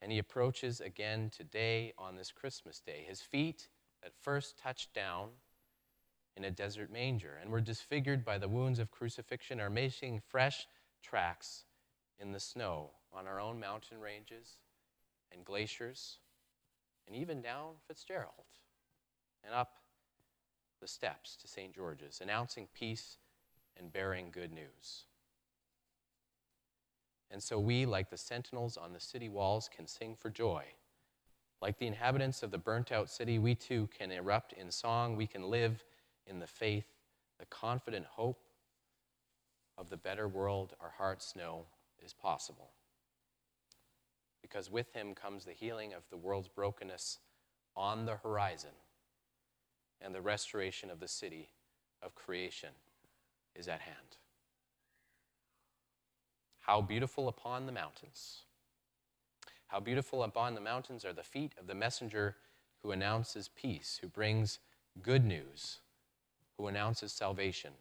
And 0.00 0.10
he 0.10 0.18
approaches 0.18 0.80
again 0.80 1.30
today 1.30 1.92
on 1.98 2.16
this 2.16 2.32
Christmas 2.32 2.80
day. 2.80 3.04
His 3.06 3.20
feet 3.20 3.68
at 4.04 4.12
first 4.22 4.58
touched 4.58 4.94
down 4.94 5.28
in 6.36 6.44
a 6.44 6.50
desert 6.50 6.90
manger 6.90 7.38
and 7.42 7.50
were 7.50 7.60
disfigured 7.60 8.24
by 8.24 8.38
the 8.38 8.48
wounds 8.48 8.78
of 8.78 8.90
crucifixion, 8.90 9.60
are 9.60 9.68
making 9.68 10.20
fresh 10.20 10.66
tracks 11.02 11.64
in 12.18 12.32
the 12.32 12.40
snow 12.40 12.90
on 13.12 13.26
our 13.26 13.40
own 13.40 13.58
mountain 13.58 14.00
ranges 14.00 14.58
and 15.32 15.44
glaciers, 15.44 16.18
and 17.08 17.16
even 17.16 17.40
down 17.40 17.72
Fitzgerald 17.86 18.44
and 19.42 19.54
up 19.54 19.72
the 20.80 20.86
steps 20.86 21.36
to 21.36 21.48
St. 21.48 21.74
George's, 21.74 22.20
announcing 22.20 22.68
peace 22.74 23.16
and 23.76 23.92
bearing 23.92 24.28
good 24.30 24.52
news. 24.52 25.06
And 27.30 27.42
so 27.42 27.58
we, 27.58 27.84
like 27.84 28.10
the 28.10 28.16
sentinels 28.16 28.76
on 28.76 28.92
the 28.92 29.00
city 29.00 29.28
walls, 29.28 29.68
can 29.74 29.86
sing 29.86 30.16
for 30.18 30.30
joy. 30.30 30.64
Like 31.60 31.78
the 31.78 31.86
inhabitants 31.86 32.42
of 32.42 32.50
the 32.50 32.58
burnt 32.58 32.92
out 32.92 33.10
city, 33.10 33.38
we 33.38 33.54
too 33.54 33.88
can 33.96 34.12
erupt 34.12 34.52
in 34.52 34.70
song. 34.70 35.16
We 35.16 35.26
can 35.26 35.42
live 35.42 35.84
in 36.26 36.38
the 36.38 36.46
faith, 36.46 36.86
the 37.38 37.46
confident 37.46 38.06
hope 38.06 38.40
of 39.76 39.90
the 39.90 39.96
better 39.96 40.28
world 40.28 40.74
our 40.80 40.92
hearts 40.96 41.34
know 41.36 41.66
is 42.04 42.12
possible. 42.12 42.70
Because 44.48 44.70
with 44.70 44.92
him 44.92 45.14
comes 45.14 45.44
the 45.44 45.52
healing 45.52 45.92
of 45.92 46.02
the 46.10 46.16
world's 46.16 46.48
brokenness 46.48 47.18
on 47.76 48.06
the 48.06 48.16
horizon, 48.16 48.70
and 50.00 50.14
the 50.14 50.20
restoration 50.20 50.90
of 50.90 51.00
the 51.00 51.08
city 51.08 51.50
of 52.02 52.14
creation 52.14 52.70
is 53.54 53.68
at 53.68 53.80
hand. 53.80 54.16
How 56.60 56.80
beautiful 56.80 57.28
upon 57.28 57.66
the 57.66 57.72
mountains! 57.72 58.42
How 59.68 59.80
beautiful 59.80 60.22
upon 60.22 60.54
the 60.54 60.60
mountains 60.62 61.04
are 61.04 61.12
the 61.12 61.22
feet 61.22 61.52
of 61.60 61.66
the 61.66 61.74
messenger 61.74 62.36
who 62.82 62.90
announces 62.90 63.48
peace, 63.48 63.98
who 64.00 64.08
brings 64.08 64.60
good 65.02 65.24
news, 65.24 65.80
who 66.56 66.68
announces 66.68 67.12
salvation, 67.12 67.72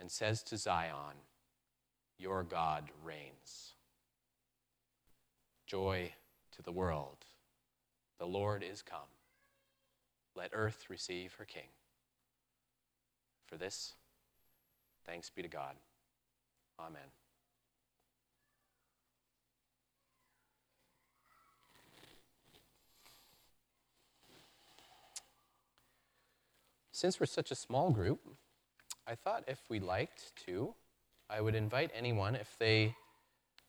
and 0.00 0.10
says 0.10 0.42
to 0.42 0.56
Zion, 0.56 1.16
Your 2.18 2.42
God 2.42 2.90
reigns. 3.04 3.71
Joy 5.72 6.12
to 6.54 6.60
the 6.60 6.70
world. 6.70 7.24
The 8.18 8.26
Lord 8.26 8.62
is 8.62 8.82
come. 8.82 9.08
Let 10.36 10.50
earth 10.52 10.84
receive 10.90 11.32
her 11.38 11.46
King. 11.46 11.70
For 13.46 13.56
this, 13.56 13.94
thanks 15.06 15.30
be 15.30 15.40
to 15.40 15.48
God. 15.48 15.76
Amen. 16.78 17.00
Since 26.90 27.18
we're 27.18 27.24
such 27.24 27.50
a 27.50 27.54
small 27.54 27.88
group, 27.88 28.20
I 29.06 29.14
thought 29.14 29.44
if 29.48 29.60
we 29.70 29.80
liked 29.80 30.36
to, 30.44 30.74
I 31.30 31.40
would 31.40 31.54
invite 31.54 31.90
anyone 31.94 32.34
if 32.34 32.58
they 32.58 32.94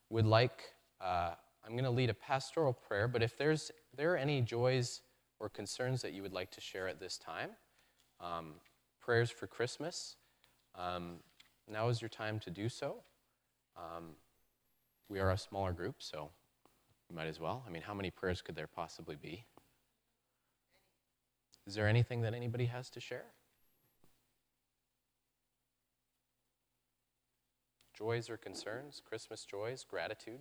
would 0.09 0.25
like. 0.25 0.73
Uh, 0.99 1.35
I'm 1.65 1.71
going 1.71 1.85
to 1.85 1.89
lead 1.89 2.09
a 2.09 2.13
pastoral 2.13 2.73
prayer, 2.73 3.07
but 3.07 3.23
if 3.23 3.37
there's 3.37 3.71
there 3.95 4.13
are 4.13 4.17
any 4.17 4.41
joys 4.41 5.01
or 5.39 5.49
concerns 5.49 6.01
that 6.01 6.13
you 6.13 6.21
would 6.21 6.33
like 6.33 6.51
to 6.51 6.61
share 6.61 6.87
at 6.87 6.99
this 6.99 7.17
time, 7.17 7.51
um, 8.19 8.55
prayers 9.01 9.31
for 9.31 9.47
Christmas, 9.47 10.17
um, 10.75 11.19
now 11.69 11.89
is 11.89 12.01
your 12.01 12.09
time 12.09 12.39
to 12.39 12.49
do 12.49 12.67
so. 12.67 12.97
Um, 13.77 14.15
we 15.09 15.19
are 15.19 15.31
a 15.31 15.37
smaller 15.37 15.71
group, 15.71 15.95
so 15.99 16.29
you 17.09 17.15
might 17.15 17.27
as 17.27 17.39
well. 17.39 17.63
I 17.67 17.69
mean, 17.69 17.81
how 17.81 17.93
many 17.93 18.11
prayers 18.11 18.41
could 18.41 18.55
there 18.55 18.67
possibly 18.67 19.15
be? 19.15 19.45
Is 21.65 21.75
there 21.75 21.87
anything 21.87 22.21
that 22.21 22.33
anybody 22.33 22.65
has 22.65 22.89
to 22.91 22.99
share? 22.99 23.25
Joys 27.97 28.29
or 28.29 28.37
concerns? 28.37 29.01
Christmas 29.05 29.45
joys? 29.45 29.85
Gratitude? 29.89 30.39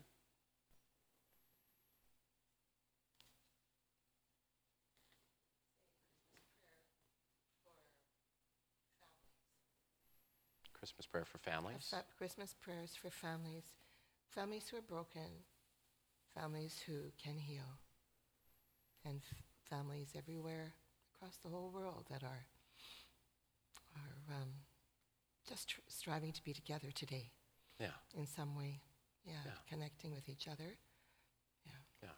Christmas 10.83 11.07
prayer 11.07 11.25
for 11.25 11.39
families. 11.39 11.95
Christmas 12.19 12.57
prayers 12.61 12.97
for 13.01 13.09
families, 13.09 13.63
families 14.35 14.65
who 14.69 14.79
are 14.79 14.83
broken, 14.83 15.47
families 16.35 16.83
who 16.85 17.13
can 17.23 17.39
heal, 17.39 17.79
and 19.05 19.19
f- 19.19 19.39
families 19.71 20.09
everywhere 20.19 20.75
across 21.15 21.37
the 21.37 21.49
whole 21.49 21.71
world 21.73 22.07
that 22.11 22.25
are 22.25 22.47
are 23.95 24.35
um, 24.35 24.49
just 25.49 25.69
tr- 25.69 25.81
striving 25.87 26.33
to 26.33 26.43
be 26.43 26.53
together 26.53 26.89
today. 26.93 27.31
Yeah. 27.79 27.95
In 28.19 28.27
some 28.27 28.57
way, 28.57 28.81
yeah, 29.25 29.35
yeah. 29.45 29.53
connecting 29.71 30.13
with 30.13 30.29
each 30.29 30.49
other. 30.49 30.75
Yeah. 31.65 31.73
Yeah. 32.03 32.09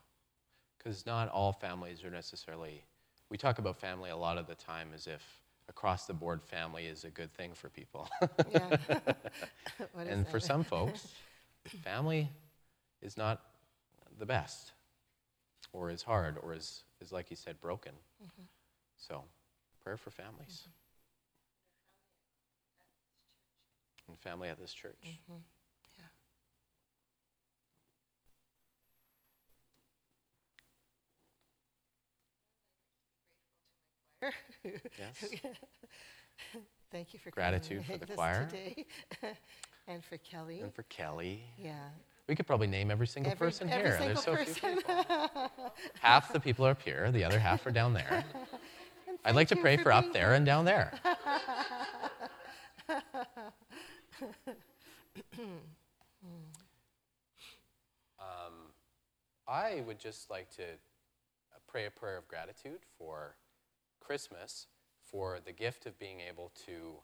Because 0.78 1.04
not 1.04 1.28
all 1.28 1.52
families 1.52 2.02
are 2.02 2.10
necessarily. 2.10 2.82
We 3.28 3.36
talk 3.36 3.58
about 3.58 3.76
family 3.76 4.08
a 4.08 4.16
lot 4.16 4.38
of 4.38 4.46
the 4.46 4.54
time 4.54 4.88
as 4.94 5.06
if 5.06 5.43
across 5.68 6.06
the 6.06 6.14
board 6.14 6.42
family 6.42 6.86
is 6.86 7.04
a 7.04 7.10
good 7.10 7.32
thing 7.32 7.52
for 7.54 7.68
people. 7.68 8.08
yeah. 8.50 8.76
and 9.98 10.28
for 10.28 10.40
some 10.40 10.64
folks, 10.64 11.08
family 11.82 12.30
is 13.02 13.16
not 13.16 13.40
the 14.18 14.26
best, 14.26 14.72
or 15.72 15.90
is 15.90 16.02
hard, 16.02 16.36
or 16.42 16.54
is, 16.54 16.84
is 17.00 17.12
like 17.12 17.30
you 17.30 17.36
said, 17.36 17.60
broken. 17.60 17.92
Mm-hmm. 18.22 18.42
So, 18.96 19.24
prayer 19.82 19.96
for 19.96 20.10
families. 20.10 20.62
Mm-hmm. 20.62 20.70
And 24.08 24.18
family 24.18 24.48
at 24.48 24.60
this 24.60 24.72
church. 24.72 24.94
Mm-hmm. 25.06 25.38
Yes. 34.64 35.24
Thank 36.90 37.12
you 37.12 37.18
for 37.18 37.30
Gratitude 37.30 37.84
for 37.84 37.96
the 37.98 38.06
choir. 38.06 38.46
today, 38.46 38.86
and 39.88 40.04
for 40.04 40.16
Kelly. 40.18 40.60
And 40.60 40.72
for 40.72 40.84
Kelly. 40.84 41.42
yeah, 41.58 41.88
We 42.28 42.36
could 42.36 42.46
probably 42.46 42.66
name 42.68 42.90
every 42.90 43.06
single 43.06 43.32
every, 43.32 43.46
person 43.48 43.68
every 43.68 43.90
here. 43.90 43.98
single 43.98 44.22
There's 44.22 44.48
so 44.48 44.60
few 44.60 44.76
people. 44.76 45.52
Half 46.00 46.32
the 46.32 46.38
people 46.40 46.66
are 46.66 46.70
up 46.70 46.82
here, 46.82 47.10
the 47.10 47.24
other 47.24 47.38
half 47.38 47.66
are 47.66 47.72
down 47.72 47.92
there. 47.94 48.24
I'd 49.24 49.34
like 49.34 49.48
to 49.48 49.56
pray 49.56 49.76
for 49.76 49.90
up 49.92 50.12
there 50.12 50.34
and 50.34 50.46
down 50.46 50.64
there. 50.64 50.92
um, 58.20 58.72
I 59.46 59.82
would 59.86 59.98
just 59.98 60.30
like 60.30 60.50
to 60.56 60.62
pray 61.68 61.86
a 61.86 61.90
prayer 61.90 62.16
of 62.16 62.28
gratitude 62.28 62.80
for 62.98 63.34
Christmas, 64.04 64.66
for 65.00 65.38
the 65.44 65.52
gift 65.52 65.86
of 65.86 65.98
being 65.98 66.20
able 66.20 66.52
to 66.66 66.96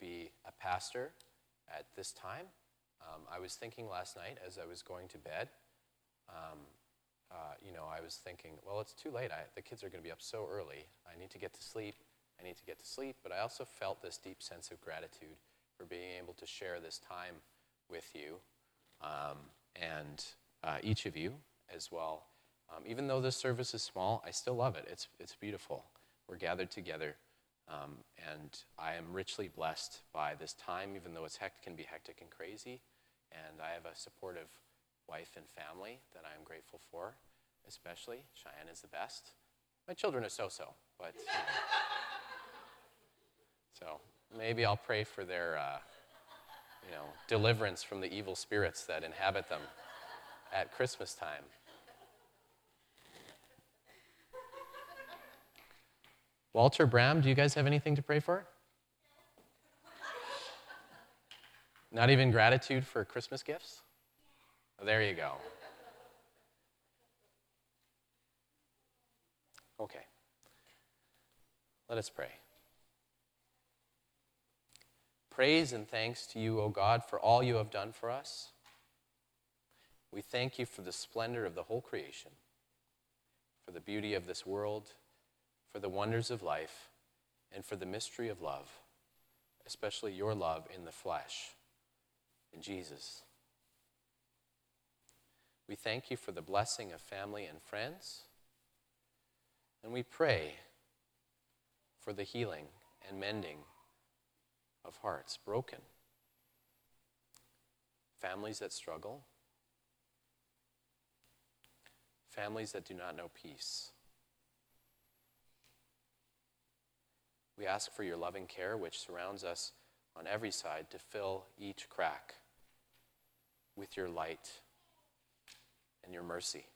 be 0.00 0.30
a 0.46 0.52
pastor 0.52 1.12
at 1.68 1.86
this 1.96 2.12
time. 2.12 2.46
Um, 3.00 3.22
I 3.34 3.40
was 3.40 3.54
thinking 3.54 3.88
last 3.88 4.16
night 4.16 4.38
as 4.46 4.58
I 4.58 4.66
was 4.66 4.82
going 4.82 5.08
to 5.08 5.18
bed, 5.18 5.48
um, 6.28 6.58
uh, 7.30 7.54
you 7.64 7.72
know, 7.72 7.84
I 7.90 8.02
was 8.02 8.20
thinking, 8.22 8.52
well, 8.66 8.80
it's 8.80 8.92
too 8.92 9.10
late. 9.10 9.30
I, 9.30 9.44
the 9.54 9.62
kids 9.62 9.82
are 9.82 9.88
going 9.88 10.02
to 10.02 10.06
be 10.06 10.12
up 10.12 10.20
so 10.20 10.46
early. 10.50 10.86
I 11.06 11.18
need 11.18 11.30
to 11.30 11.38
get 11.38 11.54
to 11.54 11.62
sleep. 11.62 11.94
I 12.40 12.44
need 12.44 12.56
to 12.56 12.64
get 12.64 12.78
to 12.78 12.86
sleep. 12.86 13.16
But 13.22 13.32
I 13.32 13.40
also 13.40 13.64
felt 13.64 14.02
this 14.02 14.18
deep 14.18 14.42
sense 14.42 14.70
of 14.70 14.80
gratitude 14.80 15.36
for 15.76 15.84
being 15.84 16.18
able 16.22 16.34
to 16.34 16.46
share 16.46 16.78
this 16.80 16.98
time 16.98 17.36
with 17.90 18.10
you 18.14 18.36
um, 19.00 19.38
and 19.74 20.24
uh, 20.62 20.78
each 20.82 21.06
of 21.06 21.16
you 21.16 21.34
as 21.74 21.90
well. 21.90 22.26
Um, 22.74 22.84
even 22.86 23.06
though 23.06 23.20
this 23.20 23.36
service 23.36 23.74
is 23.74 23.82
small, 23.82 24.22
I 24.26 24.30
still 24.30 24.54
love 24.54 24.76
it. 24.76 24.86
It's, 24.90 25.08
it's 25.18 25.34
beautiful. 25.34 25.84
We're 26.32 26.38
gathered 26.38 26.70
together. 26.70 27.16
Um, 27.68 27.98
and 28.32 28.58
I 28.78 28.94
am 28.94 29.12
richly 29.12 29.48
blessed 29.48 30.00
by 30.14 30.34
this 30.34 30.54
time, 30.54 30.96
even 30.96 31.12
though 31.12 31.26
it's 31.26 31.36
hect- 31.36 31.62
can 31.62 31.74
be 31.74 31.82
hectic 31.82 32.22
and 32.22 32.30
crazy. 32.30 32.80
And 33.30 33.60
I 33.60 33.74
have 33.74 33.84
a 33.84 33.94
supportive 33.94 34.48
wife 35.06 35.36
and 35.36 35.44
family 35.50 36.00
that 36.14 36.22
I'm 36.24 36.42
grateful 36.42 36.80
for, 36.90 37.16
especially. 37.68 38.24
Cheyenne 38.32 38.72
is 38.72 38.80
the 38.80 38.88
best. 38.88 39.32
My 39.86 39.92
children 39.92 40.24
are 40.24 40.30
so 40.30 40.48
so, 40.48 40.72
but. 40.98 41.12
so 43.78 44.00
maybe 44.34 44.64
I'll 44.64 44.74
pray 44.74 45.04
for 45.04 45.26
their, 45.26 45.58
uh, 45.58 45.80
you 46.86 46.92
know, 46.92 47.04
deliverance 47.28 47.82
from 47.82 48.00
the 48.00 48.10
evil 48.10 48.36
spirits 48.36 48.86
that 48.86 49.04
inhabit 49.04 49.50
them 49.50 49.60
at 50.50 50.72
Christmas 50.72 51.12
time. 51.12 51.44
Walter 56.54 56.86
Bram, 56.86 57.20
do 57.20 57.28
you 57.28 57.34
guys 57.34 57.54
have 57.54 57.66
anything 57.66 57.96
to 57.96 58.02
pray 58.02 58.20
for? 58.20 58.46
Not 61.90 62.10
even 62.10 62.30
gratitude 62.30 62.86
for 62.86 63.04
Christmas 63.04 63.42
gifts? 63.42 63.82
Oh, 64.80 64.84
there 64.84 65.02
you 65.02 65.14
go. 65.14 65.32
Okay. 69.80 70.06
Let 71.88 71.98
us 71.98 72.08
pray. 72.08 72.30
Praise 75.30 75.72
and 75.72 75.88
thanks 75.88 76.26
to 76.28 76.38
you, 76.38 76.60
O 76.60 76.68
God, 76.68 77.02
for 77.04 77.18
all 77.18 77.42
you 77.42 77.56
have 77.56 77.70
done 77.70 77.92
for 77.92 78.10
us. 78.10 78.50
We 80.12 80.20
thank 80.20 80.58
you 80.58 80.66
for 80.66 80.82
the 80.82 80.92
splendor 80.92 81.46
of 81.46 81.54
the 81.54 81.62
whole 81.62 81.80
creation, 81.80 82.32
for 83.64 83.72
the 83.72 83.80
beauty 83.80 84.12
of 84.12 84.26
this 84.26 84.44
world, 84.46 84.92
for 85.72 85.78
the 85.78 85.88
wonders 85.88 86.30
of 86.30 86.42
life, 86.42 86.90
and 87.54 87.64
for 87.64 87.76
the 87.76 87.86
mystery 87.86 88.28
of 88.28 88.42
love, 88.42 88.68
especially 89.66 90.12
your 90.12 90.34
love 90.34 90.66
in 90.74 90.84
the 90.84 90.92
flesh, 90.92 91.50
in 92.52 92.60
Jesus. 92.60 93.22
We 95.68 95.74
thank 95.74 96.10
you 96.10 96.16
for 96.16 96.32
the 96.32 96.42
blessing 96.42 96.92
of 96.92 97.00
family 97.00 97.46
and 97.46 97.62
friends, 97.62 98.22
and 99.82 99.92
we 99.92 100.02
pray 100.02 100.54
for 102.00 102.12
the 102.12 102.24
healing 102.24 102.66
and 103.08 103.18
mending 103.18 103.58
of 104.84 104.96
hearts 104.96 105.38
broken, 105.42 105.78
families 108.20 108.58
that 108.58 108.72
struggle, 108.72 109.22
families 112.28 112.72
that 112.72 112.84
do 112.84 112.94
not 112.94 113.16
know 113.16 113.30
peace. 113.34 113.92
We 117.62 117.68
ask 117.68 117.92
for 117.92 118.02
your 118.02 118.16
loving 118.16 118.46
care, 118.46 118.76
which 118.76 118.98
surrounds 118.98 119.44
us 119.44 119.70
on 120.16 120.26
every 120.26 120.50
side, 120.50 120.90
to 120.90 120.98
fill 120.98 121.44
each 121.56 121.88
crack 121.88 122.34
with 123.76 123.96
your 123.96 124.08
light 124.08 124.50
and 126.02 126.12
your 126.12 126.24
mercy. 126.24 126.66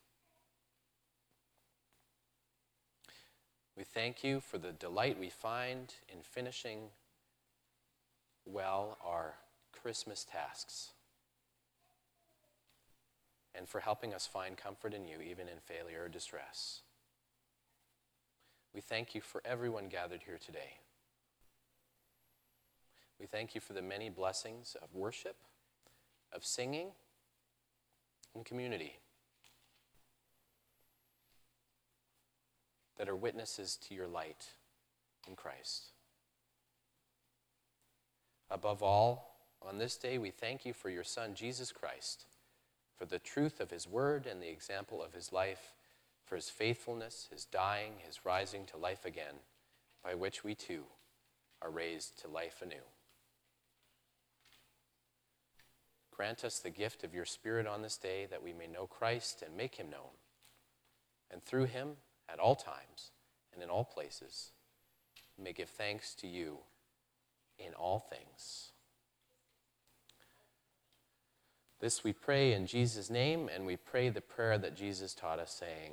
We 3.77 3.83
thank 3.83 4.23
you 4.23 4.39
for 4.39 4.59
the 4.59 4.71
delight 4.71 5.19
we 5.19 5.29
find 5.29 5.93
in 6.09 6.21
finishing 6.23 6.91
well 8.45 8.97
our 9.05 9.35
Christmas 9.73 10.25
tasks 10.25 10.93
and 13.57 13.69
for 13.69 13.81
helping 13.81 14.15
us 14.15 14.25
find 14.25 14.57
comfort 14.57 14.95
in 14.95 15.09
you 15.09 15.17
even 15.21 15.49
in 15.49 15.59
failure 15.59 16.05
or 16.05 16.09
distress. 16.09 16.83
We 18.77 18.83
thank 18.83 19.15
you 19.15 19.23
for 19.23 19.41
everyone 19.43 19.89
gathered 19.89 20.21
here 20.27 20.37
today. 20.37 20.75
We 23.19 23.25
thank 23.25 23.55
you 23.55 23.61
for 23.63 23.73
the 23.73 23.81
many 23.81 24.11
blessings 24.11 24.77
of 24.83 24.95
worship, 24.95 25.37
of 26.31 26.45
singing, 26.45 26.89
and 28.35 28.45
community 28.45 28.99
that 32.99 33.09
are 33.09 33.17
witnesses 33.17 33.79
to 33.89 33.95
your 33.95 34.09
light 34.09 34.45
in 35.27 35.37
Christ. 35.37 35.93
Above 38.51 38.83
all, 38.83 39.39
on 39.63 39.79
this 39.79 39.97
day, 39.97 40.19
we 40.19 40.31
thank 40.31 40.67
you 40.67 40.75
for 40.75 40.91
your 40.91 41.03
Son, 41.03 41.35
Jesus 41.35 41.73
Christ, 41.73 42.27
for 42.95 43.07
the 43.07 43.19
truth 43.19 43.59
of 43.59 43.71
his 43.71 43.89
word 43.89 44.27
and 44.27 44.43
the 44.43 44.51
example 44.51 45.03
of 45.03 45.15
his 45.15 45.33
life, 45.33 45.73
for 46.27 46.35
his 46.37 46.51
faithfulness, 46.51 47.29
his 47.33 47.45
dying, 47.45 47.95
his 48.05 48.27
rising 48.27 48.67
to 48.67 48.77
life 48.77 49.05
again, 49.05 49.37
by 50.05 50.15
which 50.15 50.45
we 50.45 50.55
too 50.55 50.85
are 51.63 51.71
raised 51.71 52.21
to 52.21 52.29
life 52.29 52.61
anew. 52.63 52.85
Grant 56.15 56.45
us 56.45 56.59
the 56.59 56.71
gift 56.71 57.05
of 57.05 57.15
your 57.15 57.25
Spirit 57.25 57.67
on 57.67 57.83
this 57.83 57.97
day 57.97 58.27
that 58.31 58.43
we 58.43 58.53
may 58.53 58.67
know 58.67 58.87
Christ 58.87 59.43
and 59.43 59.57
make 59.57 59.77
him 59.77 59.89
known, 59.89 60.17
and 61.31 61.43
through 61.43 61.67
him, 61.67 61.97
at 62.29 62.41
all 62.41 62.57
times 62.57 63.13
and 63.55 63.63
in 63.63 63.71
all 63.71 63.85
places, 63.85 64.51
may 65.41 65.53
give 65.53 65.69
thanks 65.69 66.15
to 66.17 66.27
you 66.27 66.59
in 67.59 67.73
all 67.75 68.01
things. 68.01 68.73
This 71.79 72.03
we 72.03 72.13
pray 72.13 72.53
in 72.53 72.67
Jesus' 72.67 73.11
name, 73.11 73.51
and 73.55 73.67
we 73.67 73.77
pray 73.77 74.09
the 74.09 74.21
prayer 74.21 74.57
that 74.59 74.77
Jesus 74.77 75.15
taught 75.15 75.39
us, 75.39 75.53
saying, 75.53 75.93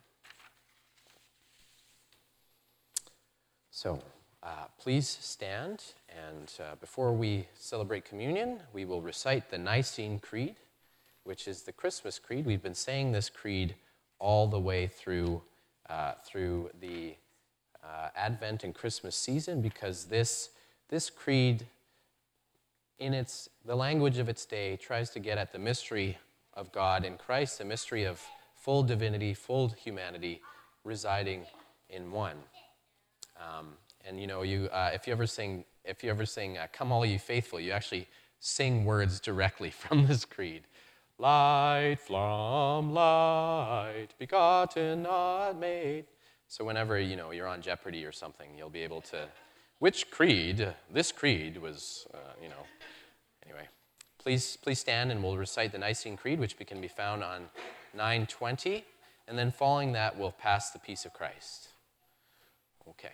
So, 3.81 3.97
uh, 4.43 4.65
please 4.77 5.07
stand, 5.07 5.83
and 6.07 6.53
uh, 6.59 6.75
before 6.75 7.13
we 7.13 7.47
celebrate 7.55 8.05
communion, 8.05 8.59
we 8.73 8.85
will 8.85 9.01
recite 9.01 9.49
the 9.49 9.57
Nicene 9.57 10.19
Creed, 10.19 10.57
which 11.23 11.47
is 11.47 11.63
the 11.63 11.71
Christmas 11.71 12.19
Creed. 12.19 12.45
We've 12.45 12.61
been 12.61 12.75
saying 12.75 13.11
this 13.11 13.27
creed 13.27 13.73
all 14.19 14.45
the 14.45 14.59
way 14.59 14.85
through, 14.85 15.41
uh, 15.89 16.13
through 16.23 16.69
the 16.79 17.15
uh, 17.83 18.09
Advent 18.15 18.63
and 18.63 18.75
Christmas 18.75 19.15
season 19.15 19.63
because 19.63 20.05
this, 20.05 20.49
this 20.89 21.09
creed 21.09 21.65
in 22.99 23.15
its, 23.15 23.49
the 23.65 23.75
language 23.75 24.19
of 24.19 24.29
its 24.29 24.45
day, 24.45 24.77
tries 24.77 25.09
to 25.09 25.19
get 25.19 25.39
at 25.39 25.51
the 25.51 25.57
mystery 25.57 26.19
of 26.53 26.71
God 26.71 27.03
in 27.03 27.17
Christ, 27.17 27.57
the 27.57 27.65
mystery 27.65 28.03
of 28.03 28.21
full 28.55 28.83
divinity, 28.83 29.33
full 29.33 29.69
humanity 29.69 30.39
residing 30.83 31.47
in 31.89 32.11
one. 32.11 32.37
Um, 33.41 33.73
and 34.05 34.19
you 34.19 34.27
know, 34.27 34.41
you 34.43 34.67
uh, 34.71 34.91
if 34.93 35.07
you 35.07 35.13
ever 35.13 35.27
sing, 35.27 35.65
if 35.85 36.03
you 36.03 36.09
ever 36.09 36.25
sing, 36.25 36.57
uh, 36.57 36.67
"Come 36.71 36.91
All 36.91 37.05
You 37.05 37.19
Faithful," 37.19 37.59
you 37.59 37.71
actually 37.71 38.07
sing 38.39 38.85
words 38.85 39.19
directly 39.19 39.69
from 39.83 40.07
this 40.07 40.25
creed. 40.25 40.63
Light 41.17 41.97
from 41.99 42.93
light, 42.93 44.07
begotten, 44.17 45.03
not 45.03 45.59
made. 45.59 46.05
So 46.47 46.65
whenever 46.65 46.99
you 46.99 47.15
know 47.15 47.31
you're 47.31 47.47
on 47.47 47.61
Jeopardy 47.61 48.03
or 48.05 48.11
something, 48.11 48.49
you'll 48.57 48.69
be 48.69 48.81
able 48.81 49.01
to. 49.01 49.27
Which 49.79 50.11
creed? 50.11 50.73
This 50.91 51.11
creed 51.11 51.57
was, 51.57 52.07
uh, 52.13 52.33
you 52.41 52.49
know. 52.49 52.65
Anyway, 53.45 53.67
please 54.17 54.57
please 54.61 54.79
stand 54.79 55.11
and 55.11 55.23
we'll 55.23 55.37
recite 55.37 55.71
the 55.71 55.77
Nicene 55.77 56.17
Creed, 56.17 56.39
which 56.39 56.57
can 56.57 56.81
be 56.81 56.87
found 56.87 57.23
on 57.23 57.49
920, 57.93 58.83
and 59.27 59.37
then 59.37 59.51
following 59.51 59.91
that, 59.93 60.17
we'll 60.17 60.31
pass 60.31 60.71
the 60.71 60.79
peace 60.79 61.05
of 61.05 61.13
Christ. 61.13 61.69
Okay, 62.89 63.13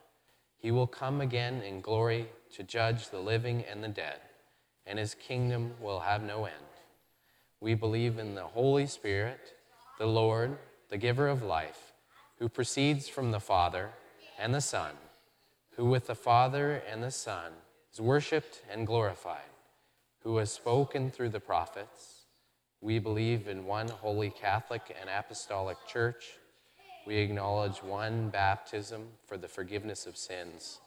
He 0.61 0.71
will 0.71 0.87
come 0.87 1.19
again 1.19 1.61
in 1.61 1.81
glory 1.81 2.29
to 2.55 2.63
judge 2.63 3.09
the 3.09 3.19
living 3.19 3.65
and 3.69 3.83
the 3.83 3.89
dead 3.89 4.21
and 4.85 4.99
his 4.99 5.13
kingdom 5.13 5.73
will 5.81 6.01
have 6.01 6.23
no 6.23 6.45
end. 6.45 6.55
We 7.59 7.75
believe 7.75 8.17
in 8.17 8.35
the 8.35 8.43
Holy 8.43 8.87
Spirit, 8.87 9.53
the 9.99 10.07
Lord, 10.07 10.57
the 10.89 10.97
giver 10.97 11.27
of 11.27 11.43
life, 11.43 11.93
who 12.39 12.49
proceeds 12.49 13.07
from 13.07 13.31
the 13.31 13.39
Father 13.39 13.91
and 14.39 14.53
the 14.53 14.61
Son, 14.61 14.93
who 15.75 15.85
with 15.85 16.07
the 16.07 16.15
Father 16.15 16.81
and 16.91 17.03
the 17.03 17.11
Son 17.11 17.51
is 17.93 18.01
worshiped 18.01 18.61
and 18.69 18.87
glorified, 18.87 19.39
who 20.23 20.37
has 20.37 20.51
spoken 20.51 21.11
through 21.11 21.29
the 21.29 21.39
prophets. 21.39 22.25
We 22.81 22.97
believe 22.97 23.47
in 23.47 23.65
one 23.65 23.89
holy 23.89 24.31
Catholic 24.31 24.95
and 24.99 25.09
Apostolic 25.09 25.77
Church. 25.87 26.39
We 27.05 27.17
acknowledge 27.17 27.77
one 27.77 28.29
baptism 28.29 29.07
for 29.25 29.37
the 29.37 29.47
forgiveness 29.47 30.05
of 30.05 30.15
sins. 30.15 30.79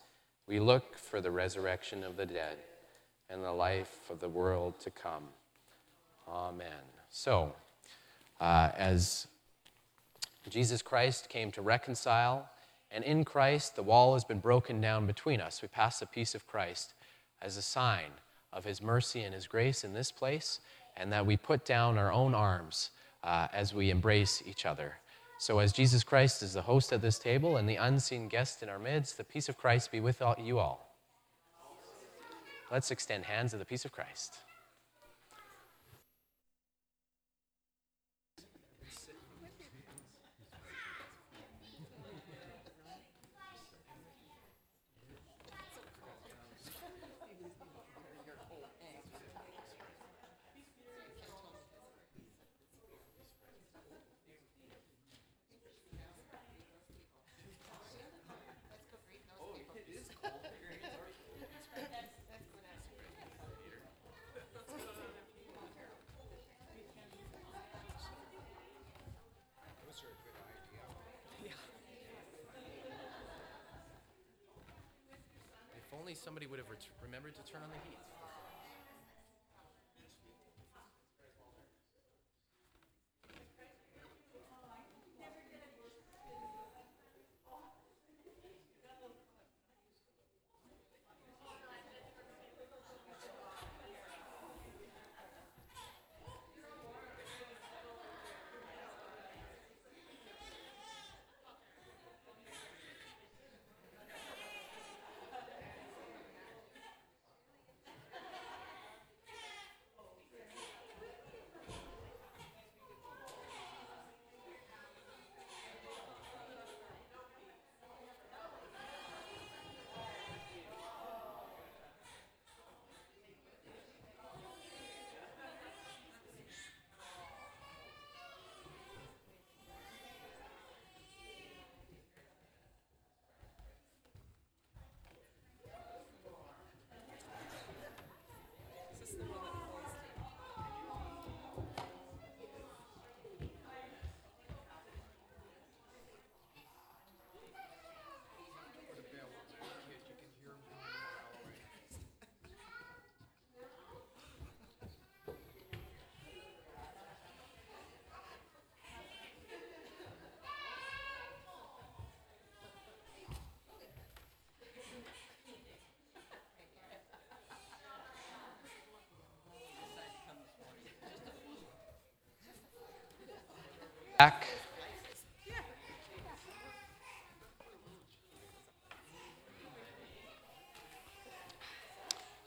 We 0.47 0.61
look 0.61 0.97
for 0.97 1.21
the 1.21 1.31
resurrection 1.31 2.05
of 2.05 2.17
the 2.17 2.27
dead 2.27 2.57
and 3.29 3.43
the 3.43 3.53
life 3.53 3.99
of 4.11 4.21
the 4.21 4.29
world 4.29 4.79
to 4.81 4.91
come. 4.91 5.25
Amen. 6.29 6.69
So, 7.11 7.53
uh, 8.41 8.71
as 8.77 9.27
Jesus 10.49 10.83
Christ 10.83 11.29
came 11.29 11.51
to 11.53 11.63
reconcile, 11.63 12.49
and 12.91 13.03
in 13.03 13.25
Christ 13.25 13.75
the 13.75 13.83
wall 13.83 14.15
has 14.15 14.25
been 14.25 14.39
broken 14.39 14.81
down 14.81 15.07
between 15.07 15.41
us, 15.41 15.63
we 15.63 15.69
pass 15.69 15.99
the 15.99 16.07
peace 16.07 16.35
of 16.35 16.47
Christ 16.47 16.95
as 17.43 17.57
a 17.57 17.63
sign 17.63 18.11
of 18.53 18.65
his 18.65 18.81
mercy 18.81 19.23
and 19.23 19.35
his 19.35 19.49
grace 19.49 19.83
in 19.83 19.95
this 19.95 20.13
place, 20.13 20.61
and 20.97 21.13
that 21.13 21.27
we 21.27 21.37
put 21.37 21.65
down 21.65 21.99
our 21.99 22.13
own 22.13 22.35
arms 22.35 22.91
uh, 23.25 23.49
as 23.53 23.75
we 23.75 23.91
embrace 23.91 24.43
each 24.47 24.65
other. 24.65 24.95
So, 25.39 25.59
as 25.59 25.73
Jesus 25.73 26.05
Christ 26.05 26.43
is 26.43 26.55
the 26.55 26.63
host 26.63 26.93
at 26.93 27.03
this 27.03 27.19
table 27.19 27.57
and 27.57 27.69
the 27.69 27.77
unseen 27.77 28.29
guest 28.29 28.63
in 28.63 28.69
our 28.69 28.79
midst, 28.79 29.19
the 29.19 29.25
peace 29.25 29.49
of 29.49 29.59
Christ 29.59 29.91
be 29.93 30.01
with 30.01 30.23
all, 30.23 30.37
you 30.39 30.59
all. 30.59 30.95
Let's 32.71 32.91
extend 32.91 33.25
hands 33.25 33.53
of 33.53 33.59
the 33.59 33.65
peace 33.65 33.85
of 33.85 33.93
Christ. 33.93 34.39
only 76.04 76.04
somebody 76.15 76.47
would 76.47 76.59
have 76.59 76.71
ret- 76.71 76.89
remembered 77.03 77.35
to 77.37 77.43
turn 77.43 77.63
on 77.63 77.71
the 77.71 77.81
heat. 77.89 78.14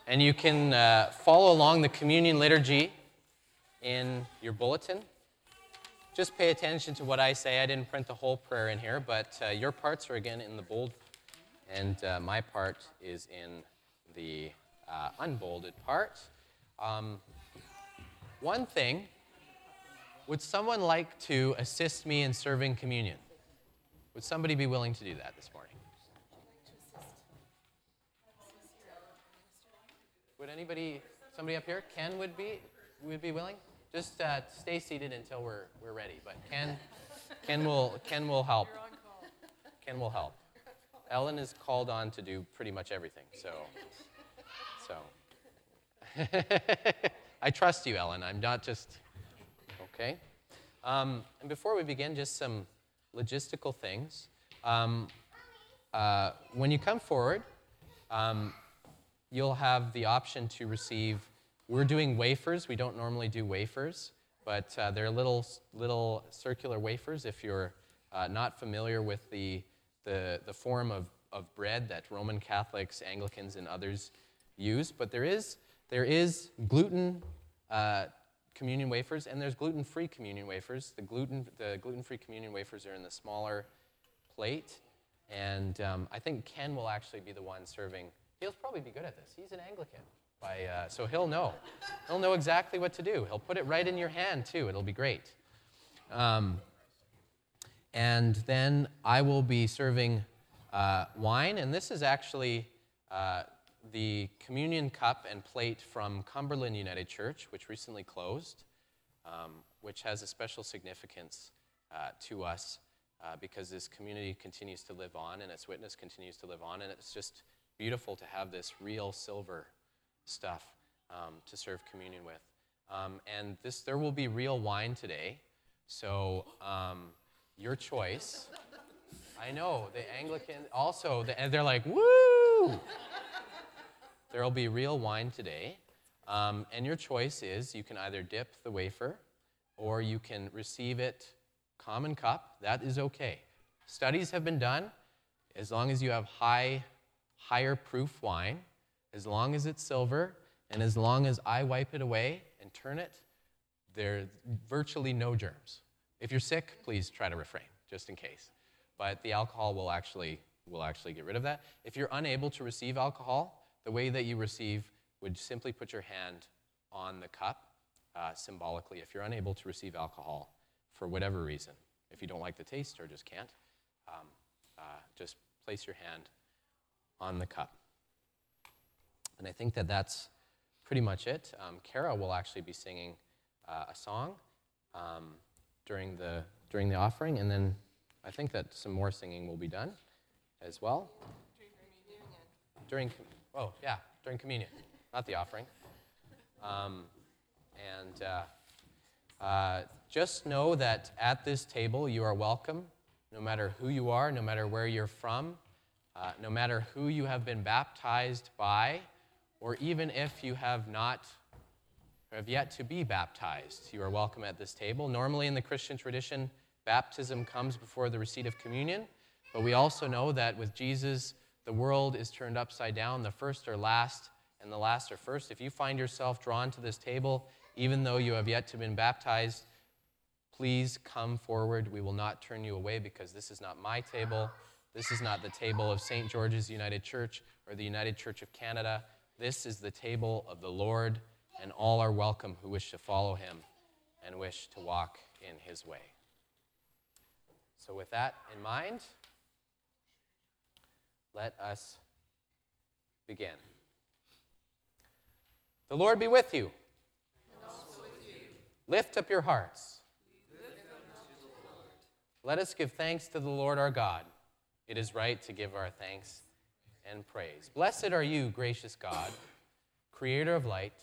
And 0.10 0.22
you 0.22 0.34
can 0.34 0.74
uh, 0.74 1.12
follow 1.12 1.52
along 1.52 1.82
the 1.82 1.90
communion 1.90 2.40
liturgy 2.40 2.94
in 3.82 4.26
your 4.42 4.54
bulletin. 4.54 5.00
Just 6.16 6.38
pay 6.38 6.50
attention 6.50 6.96
to 6.96 7.04
what 7.04 7.20
I 7.20 7.34
say. 7.34 7.62
I 7.62 7.66
didn't 7.66 7.90
print 7.90 8.08
the 8.08 8.14
whole 8.14 8.38
prayer 8.38 8.70
in 8.70 8.80
here, 8.80 9.02
but 9.02 9.38
uh, 9.46 9.50
your 9.50 9.74
parts 9.74 10.10
are 10.10 10.16
again 10.16 10.40
in 10.40 10.56
the 10.56 10.62
bold, 10.62 10.92
and 11.70 12.02
uh, 12.06 12.22
my 12.22 12.40
part 12.40 12.88
is 13.02 13.28
in 13.30 13.64
the 14.16 14.50
uh, 14.88 15.10
unbolded 15.20 15.74
part. 15.86 16.22
Um, 16.80 17.20
one 18.40 18.66
thing 18.66 19.10
would 20.26 20.42
someone 20.42 20.80
like 20.80 21.20
to 21.20 21.54
assist 21.58 22.06
me 22.06 22.22
in 22.22 22.34
serving 22.34 22.78
communion? 22.78 23.18
Would 24.16 24.24
somebody 24.24 24.56
be 24.56 24.68
willing 24.68 24.94
to 24.94 25.04
do 25.04 25.16
that 25.16 25.34
this 25.36 25.50
morning? 25.54 25.67
Would 30.48 30.54
anybody, 30.54 31.02
somebody 31.36 31.58
up 31.58 31.66
here, 31.66 31.84
Ken 31.94 32.18
would 32.18 32.38
be, 32.38 32.62
would 33.04 33.22
be 33.22 33.34
willing? 33.34 33.58
Just 33.94 34.22
uh, 34.22 34.40
stay 34.48 34.80
seated 34.80 35.12
until 35.12 35.44
we're, 35.44 35.64
we're 35.84 35.92
ready. 35.92 36.22
But 36.24 36.36
Ken, 36.50 36.78
Ken 37.46 37.66
will, 37.66 38.00
Ken 38.06 38.30
will 38.30 38.44
help. 38.44 38.70
Ken 39.86 40.00
will 40.00 40.10
help. 40.10 40.38
Ellen 41.12 41.38
is 41.38 41.54
called 41.60 41.90
on 41.90 42.12
to 42.12 42.22
do 42.22 42.46
pretty 42.54 42.72
much 42.72 42.94
everything. 42.94 43.26
So, 43.34 43.50
so. 44.88 44.96
I 47.42 47.50
trust 47.50 47.86
you, 47.86 47.98
Ellen. 47.98 48.24
I'm 48.24 48.40
not 48.40 48.64
just, 48.64 49.00
okay? 49.94 50.16
Um, 50.86 51.26
and 51.42 51.50
before 51.50 51.76
we 51.76 51.84
begin, 51.84 52.16
just 52.16 52.38
some 52.38 52.66
logistical 53.14 53.76
things. 53.76 54.30
Um, 54.64 55.10
uh, 55.94 56.32
when 56.54 56.72
you 56.72 56.80
come 56.80 57.02
forward, 57.02 57.44
um, 58.10 58.54
you'll 59.32 59.56
have 59.56 59.94
the 59.94 60.06
option 60.06 60.48
to 60.48 60.68
receive. 60.68 61.20
We're 61.68 61.86
doing 61.86 62.18
wafers. 62.18 62.68
We 62.68 62.76
don't 62.76 62.96
normally 62.96 63.28
do 63.28 63.46
wafers, 63.46 64.12
but 64.46 64.78
uh, 64.78 64.92
they're 64.92 65.10
little, 65.10 65.46
little 65.74 66.26
circular 66.30 66.80
wafers. 66.80 67.26
If 67.26 67.44
you're 67.44 67.74
uh, 68.14 68.28
not 68.28 68.60
familiar 68.60 69.02
with 69.02 69.30
the, 69.30 69.64
the, 70.06 70.40
the 70.46 70.54
form 70.54 70.92
of, 70.92 71.06
of 71.34 71.54
bread 71.56 71.90
that 71.90 72.06
Roman 72.10 72.40
Catholics, 72.40 73.02
Anglicans, 73.06 73.58
and 73.58 73.68
others 73.68 74.12
use, 74.56 74.92
but 74.92 75.12
there 75.12 75.26
is, 75.26 75.58
there 75.90 76.06
is 76.06 76.52
gluten 76.68 77.22
uh, 77.70 78.06
communion 78.56 78.90
wafers, 78.90 79.28
and 79.28 79.42
there's 79.42 79.56
gluten-free 79.56 80.08
communion 80.08 80.48
wafers. 80.48 80.94
The, 80.96 81.02
gluten, 81.02 81.48
the 81.58 81.78
gluten-free 81.82 82.18
communion 82.18 82.54
wafers 82.54 82.86
are 82.86 82.94
in 82.94 83.04
the 83.04 83.12
smaller 83.12 83.66
plate, 84.34 84.80
and 85.30 85.80
um, 85.82 86.08
I 86.12 86.20
think 86.20 86.46
Ken 86.46 86.76
will 86.76 86.88
actually 86.88 87.20
be 87.20 87.34
the 87.34 87.42
one 87.42 87.66
serving 87.66 88.08
He'll 88.40 88.52
probably 88.52 88.82
be 88.82 88.92
good 88.92 89.06
at 89.06 89.18
this. 89.18 89.34
He's 89.36 89.52
an 89.52 89.60
Anglican. 89.68 90.00
By, 90.40 90.66
uh, 90.66 90.90
so 90.90 91.08
he'll 91.08 91.26
know. 91.26 91.54
He'll 92.08 92.20
know 92.20 92.34
exactly 92.34 92.78
what 92.78 92.94
to 92.94 93.02
do. 93.02 93.26
He'll 93.26 93.40
put 93.40 93.58
it 93.58 93.66
right 93.66 93.88
in 93.88 93.98
your 93.98 94.10
hand, 94.10 94.46
too. 94.46 94.70
It'll 94.70 94.84
be 94.84 94.94
great. 94.94 95.32
Um, 96.12 96.62
and 97.96 98.36
then 98.46 98.88
I 99.04 99.24
will 99.24 99.42
be 99.42 99.66
serving 99.66 100.24
uh, 100.72 101.06
wine, 101.16 101.58
and 101.58 101.74
this 101.74 101.90
is 101.90 102.04
actually 102.04 102.68
uh, 103.10 103.44
the 103.92 104.30
communion 104.40 104.92
cup 104.92 105.26
and 105.30 105.44
plate 105.44 105.82
from 105.82 106.22
Cumberland 106.24 106.78
United 106.78 107.08
Church, 107.08 107.48
which 107.50 107.70
recently 107.70 108.04
closed, 108.04 108.64
um, 109.26 109.54
which 109.82 110.04
has 110.04 110.22
a 110.22 110.28
special 110.28 110.64
significance 110.64 111.52
uh, 111.92 112.10
to 112.28 112.44
us 112.44 112.78
uh, 113.24 113.36
because 113.42 113.72
this 113.72 113.88
community 113.88 114.36
continues 114.40 114.84
to 114.84 114.94
live 114.94 115.16
on 115.16 115.42
and 115.42 115.52
its 115.52 115.68
witness 115.68 115.96
continues 115.96 116.38
to 116.38 116.46
live 116.46 116.62
on, 116.62 116.84
and 116.84 116.92
it's 116.92 117.12
just 117.12 117.42
beautiful 117.78 118.16
to 118.16 118.26
have 118.26 118.52
this 118.52 118.74
real 118.82 119.12
silver 119.12 119.68
stuff 120.26 120.66
um, 121.10 121.36
to 121.46 121.56
serve 121.56 121.80
communion 121.92 122.24
with. 122.26 122.42
Um, 122.92 123.20
and 123.40 123.58
this, 123.64 123.82
there 123.82 123.98
will 123.98 124.12
be 124.12 124.28
real 124.28 124.60
wine 124.60 124.96
today. 124.96 125.40
So 125.88 126.46
um, 126.62 127.10
your 127.58 127.76
choice. 127.76 128.48
I 129.42 129.52
know 129.52 129.88
the 129.94 130.04
Anglican 130.20 130.66
also. 130.74 131.24
The, 131.24 131.36
they're 131.50 131.64
like 131.64 131.86
woo. 131.86 132.80
there 134.32 134.44
will 134.44 134.52
be 134.52 134.68
real 134.68 134.98
wine 135.00 135.32
today, 135.32 135.78
um, 136.28 136.66
and 136.74 136.86
your 136.86 136.96
choice 136.96 137.44
is 137.44 137.76
you 137.76 137.84
can 137.84 137.98
either 137.98 138.24
dip 138.24 138.64
the 138.64 138.72
wafer, 138.72 139.18
or 139.78 140.02
you 140.02 140.20
can 140.20 140.50
receive 140.54 141.00
it 141.00 141.28
common 141.78 142.16
cup. 142.16 142.58
That 142.62 142.84
is 142.84 142.98
okay. 143.00 143.40
Studies 143.86 144.32
have 144.32 144.44
been 144.44 144.60
done. 144.60 144.92
As 145.56 145.72
long 145.72 145.90
as 145.90 146.04
you 146.04 146.12
have 146.12 146.26
high 146.26 146.84
higher 147.48 147.78
proof 147.78 148.22
wine, 148.22 148.60
as 149.14 149.26
long 149.26 149.56
as 149.56 149.66
it's 149.66 149.82
silver, 149.82 150.36
and 150.70 150.82
as 150.84 150.98
long 150.98 151.26
as 151.26 151.40
I 151.46 151.64
wipe 151.64 151.94
it 151.94 152.02
away 152.02 152.44
and 152.62 152.74
turn 152.74 153.00
it, 153.00 153.22
there's 153.96 154.28
virtually 154.70 155.14
no 155.14 155.34
germs. 155.34 155.82
If 156.20 156.30
you're 156.30 156.42
sick, 156.42 156.80
please 156.84 157.10
try 157.10 157.30
to 157.30 157.38
refrain, 157.38 157.70
just 157.90 158.10
in 158.10 158.18
case. 158.18 158.50
But 158.98 159.24
the 159.24 159.32
alcohol 159.32 159.74
will 159.76 159.90
actually, 159.90 160.42
will 160.70 160.84
actually 160.84 161.14
get 161.14 161.24
rid 161.24 161.38
of 161.38 161.44
that. 161.44 161.62
If 161.86 161.96
you're 161.96 162.10
unable 162.12 162.50
to 162.50 162.66
receive 162.66 162.98
alcohol, 162.98 163.70
the 163.86 163.92
way 163.92 164.10
that 164.10 164.26
you 164.26 164.36
receive 164.36 164.92
would 165.22 165.38
simply 165.38 165.72
put 165.72 165.94
your 165.94 166.02
hand 166.02 166.48
on 166.92 167.22
the 167.22 167.30
cup 167.30 167.64
uh, 168.14 168.34
symbolically. 168.34 169.00
If 169.00 169.14
you're 169.14 169.24
unable 169.24 169.54
to 169.54 169.68
receive 169.68 169.96
alcohol 169.96 170.54
for 170.92 171.08
whatever 171.08 171.44
reason, 171.44 171.74
if 172.12 172.22
you 172.22 172.28
don't 172.28 172.42
like 172.42 172.58
the 172.58 172.64
taste 172.66 173.00
or 173.00 173.08
just 173.08 173.26
can't, 173.26 173.54
um, 174.10 174.28
uh, 174.78 174.82
just 175.18 175.38
place 175.66 175.88
your 175.88 175.96
hand 175.96 176.30
on 177.20 177.40
the 177.40 177.46
cup. 177.46 177.74
And 179.40 179.48
I 179.48 179.52
think 179.52 179.74
that 179.76 179.88
that's 179.88 180.30
pretty 180.84 181.02
much 181.02 181.28
it. 181.28 181.54
Um, 181.60 181.78
Kara 181.84 182.16
will 182.16 182.34
actually 182.34 182.62
be 182.62 182.74
singing 182.74 183.16
uh, 183.68 183.86
a 183.90 183.96
song 183.96 184.36
um, 184.96 185.36
during, 185.86 186.16
the, 186.18 186.44
during 186.70 186.90
the 186.90 186.96
offering, 186.96 187.40
and 187.40 187.52
then 187.52 187.76
I 188.26 188.32
think 188.32 188.52
that 188.52 188.74
some 188.74 188.92
more 188.92 189.12
singing 189.12 189.48
will 189.48 189.58
be 189.58 189.68
done 189.68 189.92
as 190.62 190.82
well. 190.82 191.10
During, 192.90 193.12
oh, 193.54 193.74
yeah, 193.84 193.98
during 194.24 194.38
communion, 194.38 194.70
not 195.14 195.26
the 195.26 195.36
offering. 195.36 195.66
Um, 196.64 197.04
and 197.76 198.24
uh, 198.24 199.44
uh, 199.44 199.82
just 200.10 200.46
know 200.46 200.74
that 200.76 201.12
at 201.20 201.46
this 201.46 201.66
table 201.66 202.08
you 202.10 202.24
are 202.24 202.34
welcome, 202.34 202.86
no 203.32 203.42
matter 203.42 203.74
who 203.80 203.90
you 203.90 204.10
are, 204.10 204.32
no 204.32 204.42
matter 204.42 204.68
where 204.68 204.88
you're 204.88 205.08
from. 205.08 205.56
Uh, 206.20 206.32
no 206.42 206.50
matter 206.50 206.88
who 206.96 207.10
you 207.10 207.26
have 207.26 207.46
been 207.46 207.62
baptized 207.62 208.50
by, 208.58 209.00
or 209.60 209.76
even 209.76 210.10
if 210.10 210.44
you 210.44 210.56
have 210.56 210.88
not 210.88 211.28
have 212.32 212.50
yet 212.50 212.72
to 212.72 212.84
be 212.84 213.04
baptized, 213.04 213.90
you 213.94 214.02
are 214.02 214.10
welcome 214.10 214.44
at 214.44 214.58
this 214.58 214.74
table. 214.74 215.08
Normally, 215.08 215.46
in 215.46 215.54
the 215.54 215.62
Christian 215.62 215.96
tradition, 215.96 216.50
baptism 216.86 217.46
comes 217.46 217.78
before 217.78 218.10
the 218.10 218.18
receipt 218.18 218.48
of 218.48 218.58
communion, 218.58 219.04
but 219.54 219.62
we 219.62 219.74
also 219.74 220.08
know 220.08 220.32
that 220.32 220.58
with 220.58 220.74
Jesus, 220.74 221.36
the 221.66 221.74
world 221.74 222.16
is 222.16 222.32
turned 222.32 222.58
upside 222.58 222.96
down. 222.96 223.22
The 223.22 223.32
first 223.32 223.68
are 223.68 223.78
last, 223.78 224.32
and 224.62 224.72
the 224.72 224.78
last 224.78 225.12
are 225.12 225.18
first. 225.18 225.52
If 225.52 225.62
you 225.62 225.70
find 225.70 226.00
yourself 226.00 226.44
drawn 226.44 226.72
to 226.72 226.82
this 226.82 226.98
table, 226.98 227.46
even 227.76 228.04
though 228.04 228.18
you 228.18 228.34
have 228.34 228.48
yet 228.48 228.66
to 228.70 228.78
been 228.78 228.96
baptized, 228.96 229.66
please 230.52 230.98
come 231.04 231.38
forward. 231.38 231.92
We 231.92 232.02
will 232.02 232.14
not 232.14 232.42
turn 232.42 232.64
you 232.64 232.76
away 232.76 232.98
because 232.98 233.34
this 233.34 233.52
is 233.52 233.62
not 233.62 233.80
my 233.80 234.02
table. 234.02 234.50
This 234.94 235.12
is 235.12 235.22
not 235.22 235.44
the 235.44 235.50
table 235.50 235.92
of 235.92 236.02
St. 236.02 236.30
George's 236.30 236.70
United 236.70 237.04
Church 237.04 237.44
or 237.68 237.76
the 237.76 237.84
United 237.84 238.18
Church 238.18 238.42
of 238.42 238.52
Canada. 238.52 239.04
This 239.38 239.66
is 239.66 239.78
the 239.78 239.92
table 239.92 240.46
of 240.50 240.62
the 240.62 240.70
Lord, 240.70 241.20
and 241.62 241.72
all 241.72 242.00
are 242.00 242.12
welcome 242.12 242.58
who 242.62 242.70
wish 242.70 242.92
to 242.92 242.98
follow 242.98 243.36
him 243.36 243.60
and 244.26 244.40
wish 244.40 244.68
to 244.76 244.80
walk 244.80 245.20
in 245.42 245.56
his 245.60 245.86
way. 245.86 246.14
So, 247.78 247.94
with 247.94 248.10
that 248.12 248.36
in 248.56 248.62
mind, 248.62 249.02
let 251.36 251.54
us 251.62 251.98
begin. 253.28 253.56
The 255.90 255.96
Lord 255.96 256.20
be 256.20 256.28
with 256.28 256.54
you. 256.54 256.72
With 258.02 258.28
you. 258.28 258.36
Lift 258.88 259.18
up 259.18 259.30
your 259.30 259.42
hearts. 259.42 260.02
Let 262.44 262.60
us 262.60 262.74
give 262.74 262.94
thanks 262.94 263.28
to 263.30 263.40
the 263.40 263.50
Lord 263.50 263.78
our 263.78 263.92
God 263.92 264.24
it 264.88 264.98
is 264.98 265.14
right 265.14 265.42
to 265.44 265.54
give 265.54 265.76
our 265.76 265.90
thanks 265.90 266.42
and 267.10 267.28
praise. 267.28 267.70
Blessed 267.74 268.12
are 268.14 268.24
you, 268.24 268.50
gracious 268.50 268.96
God, 268.96 269.32
creator 270.12 270.56
of 270.56 270.66
light, 270.66 270.94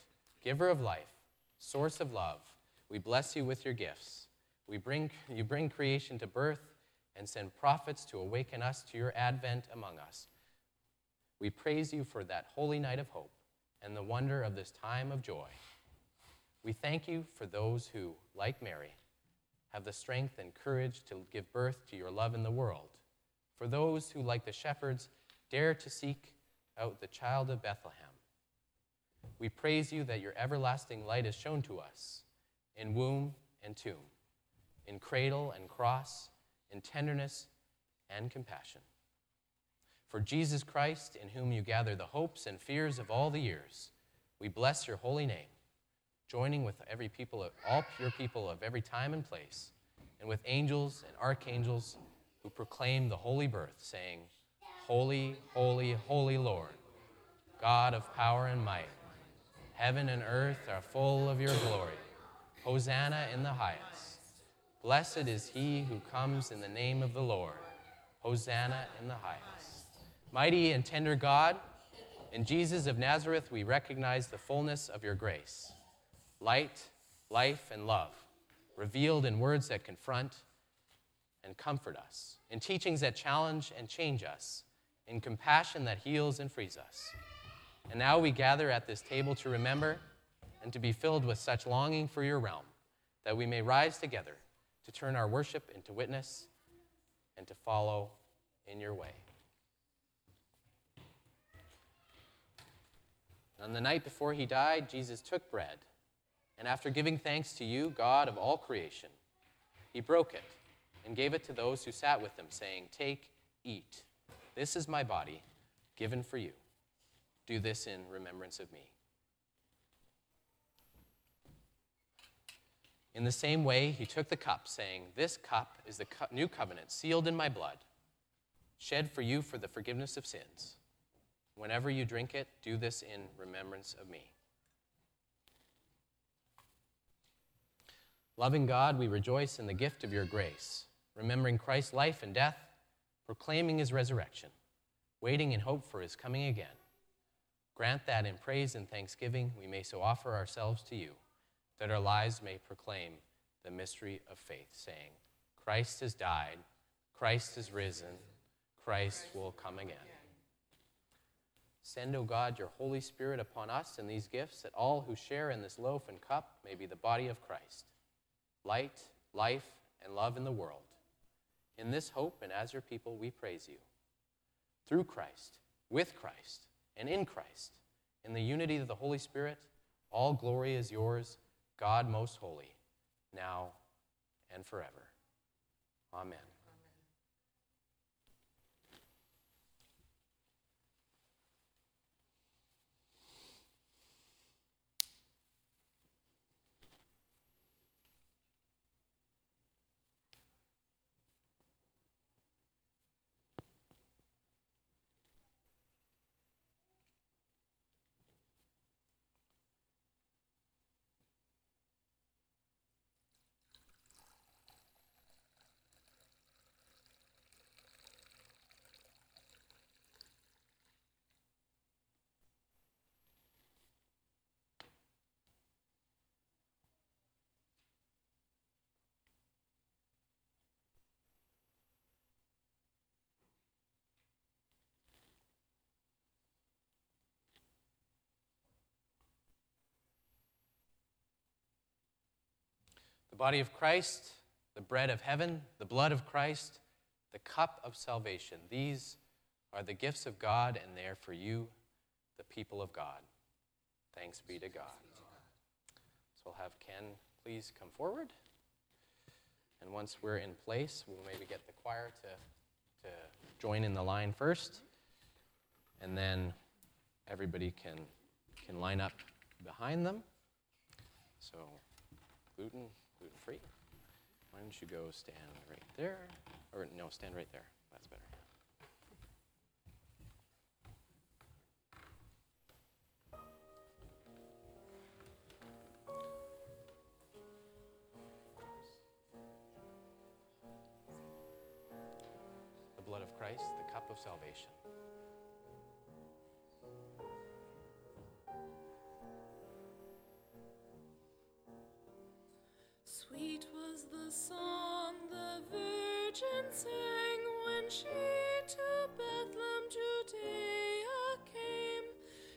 giver 0.42 0.68
of 0.68 0.80
life, 0.80 1.12
source 1.58 2.00
of 2.00 2.12
love. 2.12 2.40
We 2.88 2.98
bless 2.98 3.36
you 3.36 3.44
with 3.44 3.64
your 3.64 3.74
gifts. 3.74 4.26
We 4.66 4.78
bring, 4.78 5.10
you 5.28 5.44
bring 5.44 5.68
creation 5.68 6.18
to 6.20 6.26
birth 6.26 6.72
and 7.16 7.28
send 7.28 7.54
prophets 7.54 8.04
to 8.06 8.18
awaken 8.18 8.62
us 8.62 8.82
to 8.90 8.98
your 8.98 9.12
advent 9.14 9.64
among 9.72 9.98
us. 9.98 10.28
We 11.38 11.50
praise 11.50 11.92
you 11.92 12.04
for 12.04 12.24
that 12.24 12.46
holy 12.54 12.78
night 12.78 12.98
of 12.98 13.08
hope 13.08 13.32
and 13.82 13.94
the 13.94 14.02
wonder 14.02 14.42
of 14.42 14.56
this 14.56 14.70
time 14.70 15.12
of 15.12 15.20
joy. 15.20 15.48
We 16.62 16.72
thank 16.72 17.06
you 17.06 17.26
for 17.34 17.44
those 17.44 17.90
who, 17.92 18.14
like 18.34 18.62
Mary, 18.62 18.94
have 19.72 19.84
the 19.84 19.92
strength 19.92 20.38
and 20.38 20.54
courage 20.54 21.02
to 21.10 21.16
give 21.30 21.52
birth 21.52 21.86
to 21.90 21.96
your 21.96 22.10
love 22.10 22.34
in 22.34 22.42
the 22.42 22.50
world 22.50 22.93
for 23.58 23.66
those 23.66 24.10
who, 24.10 24.22
like 24.22 24.44
the 24.44 24.52
shepherds, 24.52 25.08
dare 25.50 25.74
to 25.74 25.90
seek 25.90 26.34
out 26.78 27.00
the 27.00 27.06
child 27.06 27.50
of 27.50 27.62
Bethlehem. 27.62 28.00
we 29.38 29.48
praise 29.48 29.92
you 29.92 30.04
that 30.04 30.20
your 30.20 30.34
everlasting 30.36 31.04
light 31.06 31.26
is 31.26 31.34
shown 31.34 31.62
to 31.62 31.78
us 31.78 32.22
in 32.76 32.94
womb 32.94 33.34
and 33.62 33.76
tomb, 33.76 34.10
in 34.86 34.98
cradle 34.98 35.52
and 35.52 35.68
cross, 35.68 36.28
in 36.70 36.80
tenderness 36.80 37.46
and 38.10 38.30
compassion. 38.30 38.80
For 40.08 40.20
Jesus 40.20 40.62
Christ, 40.62 41.16
in 41.20 41.28
whom 41.28 41.52
you 41.52 41.62
gather 41.62 41.96
the 41.96 42.06
hopes 42.06 42.46
and 42.46 42.60
fears 42.60 42.98
of 42.98 43.10
all 43.10 43.30
the 43.30 43.40
years, 43.40 43.90
we 44.40 44.48
bless 44.48 44.86
your 44.86 44.96
holy 44.98 45.26
name, 45.26 45.48
joining 46.28 46.64
with 46.64 46.80
every 46.88 47.08
people, 47.08 47.42
of, 47.42 47.52
all 47.68 47.84
pure 47.96 48.10
people 48.10 48.48
of 48.48 48.62
every 48.62 48.82
time 48.82 49.14
and 49.14 49.28
place, 49.28 49.70
and 50.20 50.28
with 50.28 50.40
angels 50.44 51.04
and 51.08 51.16
archangels 51.20 51.96
who 52.44 52.50
proclaim 52.50 53.08
the 53.08 53.16
holy 53.16 53.46
birth, 53.46 53.74
saying, 53.78 54.20
Holy, 54.86 55.34
holy, 55.54 55.96
holy 56.06 56.36
Lord, 56.36 56.76
God 57.58 57.94
of 57.94 58.14
power 58.14 58.48
and 58.48 58.62
might. 58.62 58.84
Heaven 59.72 60.10
and 60.10 60.22
earth 60.22 60.58
are 60.68 60.82
full 60.82 61.30
of 61.30 61.40
your 61.40 61.54
glory. 61.66 61.94
Hosanna 62.62 63.26
in 63.32 63.42
the 63.42 63.52
highest. 63.52 64.18
Blessed 64.82 65.26
is 65.26 65.48
he 65.48 65.86
who 65.88 66.00
comes 66.12 66.50
in 66.50 66.60
the 66.60 66.68
name 66.68 67.02
of 67.02 67.14
the 67.14 67.22
Lord. 67.22 67.54
Hosanna 68.20 68.84
in 69.00 69.08
the 69.08 69.14
highest. 69.14 69.86
Mighty 70.30 70.72
and 70.72 70.84
tender 70.84 71.16
God, 71.16 71.56
in 72.32 72.44
Jesus 72.44 72.86
of 72.86 72.98
Nazareth, 72.98 73.50
we 73.50 73.62
recognize 73.62 74.26
the 74.26 74.36
fullness 74.36 74.90
of 74.90 75.02
your 75.02 75.14
grace. 75.14 75.72
Light, 76.40 76.82
life, 77.30 77.70
and 77.72 77.86
love, 77.86 78.12
revealed 78.76 79.24
in 79.24 79.38
words 79.38 79.68
that 79.68 79.84
confront 79.84 80.42
and 81.44 81.56
comfort 81.56 81.96
us, 81.96 82.38
in 82.50 82.60
teachings 82.60 83.00
that 83.00 83.14
challenge 83.14 83.72
and 83.76 83.88
change 83.88 84.22
us, 84.22 84.64
in 85.06 85.20
compassion 85.20 85.84
that 85.84 85.98
heals 85.98 86.40
and 86.40 86.50
frees 86.50 86.76
us. 86.76 87.10
And 87.90 87.98
now 87.98 88.18
we 88.18 88.30
gather 88.30 88.70
at 88.70 88.86
this 88.86 89.02
table 89.02 89.34
to 89.36 89.50
remember 89.50 89.98
and 90.62 90.72
to 90.72 90.78
be 90.78 90.92
filled 90.92 91.24
with 91.24 91.38
such 91.38 91.66
longing 91.66 92.08
for 92.08 92.24
your 92.24 92.40
realm 92.40 92.64
that 93.24 93.36
we 93.36 93.46
may 93.46 93.62
rise 93.62 93.98
together 93.98 94.36
to 94.84 94.92
turn 94.92 95.16
our 95.16 95.28
worship 95.28 95.70
into 95.74 95.92
witness 95.92 96.46
and 97.36 97.46
to 97.46 97.54
follow 97.54 98.10
in 98.66 98.80
your 98.80 98.94
way. 98.94 99.12
On 103.62 103.72
the 103.72 103.80
night 103.80 104.04
before 104.04 104.34
he 104.34 104.44
died, 104.44 104.90
Jesus 104.90 105.20
took 105.20 105.50
bread, 105.50 105.78
and 106.58 106.68
after 106.68 106.90
giving 106.90 107.16
thanks 107.16 107.54
to 107.54 107.64
you, 107.64 107.94
God 107.96 108.28
of 108.28 108.36
all 108.36 108.58
creation, 108.58 109.08
he 109.92 110.00
broke 110.00 110.34
it 110.34 110.42
and 111.04 111.16
gave 111.16 111.34
it 111.34 111.44
to 111.44 111.52
those 111.52 111.84
who 111.84 111.92
sat 111.92 112.20
with 112.20 112.38
him, 112.38 112.46
saying, 112.48 112.88
Take, 112.96 113.30
eat. 113.62 114.02
This 114.54 114.76
is 114.76 114.88
my 114.88 115.02
body, 115.02 115.42
given 115.96 116.22
for 116.22 116.38
you. 116.38 116.52
Do 117.46 117.58
this 117.58 117.86
in 117.86 118.00
remembrance 118.10 118.60
of 118.60 118.72
me. 118.72 118.90
In 123.14 123.24
the 123.24 123.32
same 123.32 123.64
way, 123.64 123.92
he 123.92 124.06
took 124.06 124.28
the 124.28 124.36
cup, 124.36 124.66
saying, 124.66 125.02
This 125.14 125.36
cup 125.36 125.76
is 125.86 125.98
the 125.98 126.06
new 126.32 126.48
covenant, 126.48 126.90
sealed 126.90 127.28
in 127.28 127.36
my 127.36 127.48
blood, 127.48 127.78
shed 128.78 129.10
for 129.10 129.22
you 129.22 129.40
for 129.40 129.56
the 129.56 129.68
forgiveness 129.68 130.16
of 130.16 130.26
sins. 130.26 130.76
Whenever 131.54 131.90
you 131.90 132.04
drink 132.04 132.34
it, 132.34 132.48
do 132.62 132.76
this 132.76 133.02
in 133.02 133.22
remembrance 133.38 133.94
of 134.00 134.08
me. 134.08 134.30
Loving 138.36 138.66
God, 138.66 138.98
we 138.98 139.06
rejoice 139.06 139.60
in 139.60 139.68
the 139.68 139.74
gift 139.74 140.02
of 140.02 140.12
your 140.12 140.24
grace, 140.24 140.86
remembering 141.16 141.58
Christ's 141.58 141.92
life 141.92 142.22
and 142.22 142.34
death, 142.34 142.56
proclaiming 143.26 143.78
his 143.78 143.92
resurrection, 143.92 144.50
waiting 145.20 145.52
in 145.52 145.60
hope 145.60 145.84
for 145.84 146.00
his 146.00 146.16
coming 146.16 146.46
again. 146.46 146.66
Grant 147.74 148.06
that 148.06 148.26
in 148.26 148.36
praise 148.36 148.74
and 148.74 148.88
thanksgiving 148.88 149.52
we 149.58 149.66
may 149.66 149.82
so 149.82 150.00
offer 150.00 150.34
ourselves 150.34 150.82
to 150.82 150.96
you, 150.96 151.10
that 151.80 151.90
our 151.90 152.00
lives 152.00 152.40
may 152.42 152.58
proclaim 152.66 153.12
the 153.64 153.70
mystery 153.70 154.20
of 154.30 154.38
faith, 154.38 154.68
saying, 154.72 155.12
Christ 155.64 156.00
has 156.00 156.14
died, 156.14 156.58
Christ 157.18 157.56
is 157.56 157.72
risen, 157.72 158.18
Christ 158.84 159.24
will 159.34 159.52
come 159.52 159.78
again. 159.78 159.96
Send, 161.82 162.16
O 162.16 162.22
God, 162.22 162.58
your 162.58 162.70
Holy 162.78 163.00
Spirit 163.00 163.40
upon 163.40 163.70
us 163.70 163.98
and 163.98 164.08
these 164.08 164.26
gifts, 164.26 164.62
that 164.62 164.72
all 164.74 165.04
who 165.06 165.14
share 165.14 165.50
in 165.50 165.62
this 165.62 165.78
loaf 165.78 166.08
and 166.08 166.20
cup 166.20 166.52
may 166.64 166.74
be 166.74 166.86
the 166.86 166.96
body 166.96 167.28
of 167.28 167.40
Christ, 167.40 167.86
light, 168.64 169.00
life, 169.32 169.66
and 170.02 170.14
love 170.14 170.36
in 170.36 170.44
the 170.44 170.52
world. 170.52 170.82
In 171.76 171.90
this 171.90 172.10
hope 172.10 172.40
and 172.42 172.52
as 172.52 172.72
your 172.72 172.82
people, 172.82 173.16
we 173.16 173.30
praise 173.30 173.66
you. 173.68 173.76
Through 174.88 175.04
Christ, 175.04 175.58
with 175.90 176.14
Christ, 176.14 176.66
and 176.96 177.08
in 177.08 177.24
Christ, 177.24 177.78
in 178.24 178.32
the 178.32 178.42
unity 178.42 178.76
of 178.76 178.88
the 178.88 178.94
Holy 178.94 179.18
Spirit, 179.18 179.58
all 180.10 180.34
glory 180.34 180.74
is 180.74 180.90
yours, 180.90 181.38
God 181.78 182.08
most 182.08 182.36
holy, 182.36 182.74
now 183.34 183.68
and 184.54 184.64
forever. 184.64 185.02
Amen. 186.12 186.53
The 243.34 243.38
body 243.38 243.58
of 243.58 243.72
Christ, 243.72 244.30
the 244.76 244.80
bread 244.80 245.10
of 245.10 245.20
heaven, 245.20 245.60
the 245.80 245.84
blood 245.84 246.12
of 246.12 246.24
Christ, 246.24 246.78
the 247.32 247.40
cup 247.40 247.80
of 247.82 247.96
salvation. 247.96 248.58
These 248.70 249.16
are 249.72 249.82
the 249.82 249.92
gifts 249.92 250.24
of 250.24 250.38
God, 250.38 250.78
and 250.80 250.96
they 250.96 251.08
are 251.08 251.16
for 251.16 251.32
you, 251.32 251.66
the 252.38 252.44
people 252.44 252.80
of 252.80 252.92
God. 252.92 253.18
Thanks 254.16 254.40
be 254.46 254.60
to 254.60 254.68
God. 254.68 254.84
So 256.36 256.42
we'll 256.44 256.54
have 256.62 256.78
Ken 256.78 257.02
please 257.44 257.72
come 257.76 257.88
forward. 257.96 258.28
And 259.82 259.92
once 259.92 260.18
we're 260.22 260.38
in 260.38 260.50
place, 260.64 261.02
we'll 261.08 261.26
maybe 261.26 261.44
get 261.44 261.66
the 261.66 261.72
choir 261.82 262.12
to, 262.22 263.08
to 263.08 263.14
join 263.60 263.82
in 263.82 263.94
the 263.94 264.02
line 264.02 264.32
first. 264.32 264.78
And 266.00 266.16
then 266.16 266.52
everybody 267.26 267.72
can, 267.82 267.98
can 268.64 268.78
line 268.78 269.00
up 269.00 269.12
behind 269.64 270.06
them. 270.06 270.22
So, 271.40 271.58
gluten 272.56 272.86
gluten 273.24 273.38
free. 273.42 273.60
Why 274.50 274.60
don't 274.60 274.80
you 274.80 274.86
go 274.86 275.10
stand 275.10 275.38
right 275.70 275.82
there? 275.96 276.18
Or 276.74 276.86
no, 276.96 277.08
stand 277.08 277.34
right 277.34 277.48
there. 277.52 277.64
That's 277.90 278.06
better. 278.06 278.20
The 292.96 293.02
blood 293.02 293.22
of 293.22 293.32
Christ, 293.38 293.62
the 293.86 293.92
cup 293.92 294.04
of 294.10 294.18
salvation. 294.18 294.68
Sweet 303.36 303.66
was 303.74 304.04
the 304.12 304.30
song 304.30 305.14
the 305.30 305.62
Virgin 305.70 306.66
sang 306.70 307.40
when 307.66 307.90
she 307.90 308.04
to 308.68 309.08
Bethlehem, 309.18 309.84
Judea 309.90 311.24
came. 311.52 312.10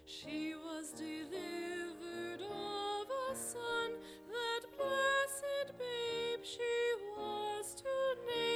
She 0.05 0.53
was 0.55 0.91
delivered 0.91 2.41
of 2.41 3.07
a 3.31 3.35
son, 3.35 3.91
that 4.29 4.65
blessed 4.77 5.77
babe 5.79 6.43
she 6.43 6.93
was 7.17 7.73
to 7.75 8.27
name. 8.27 8.46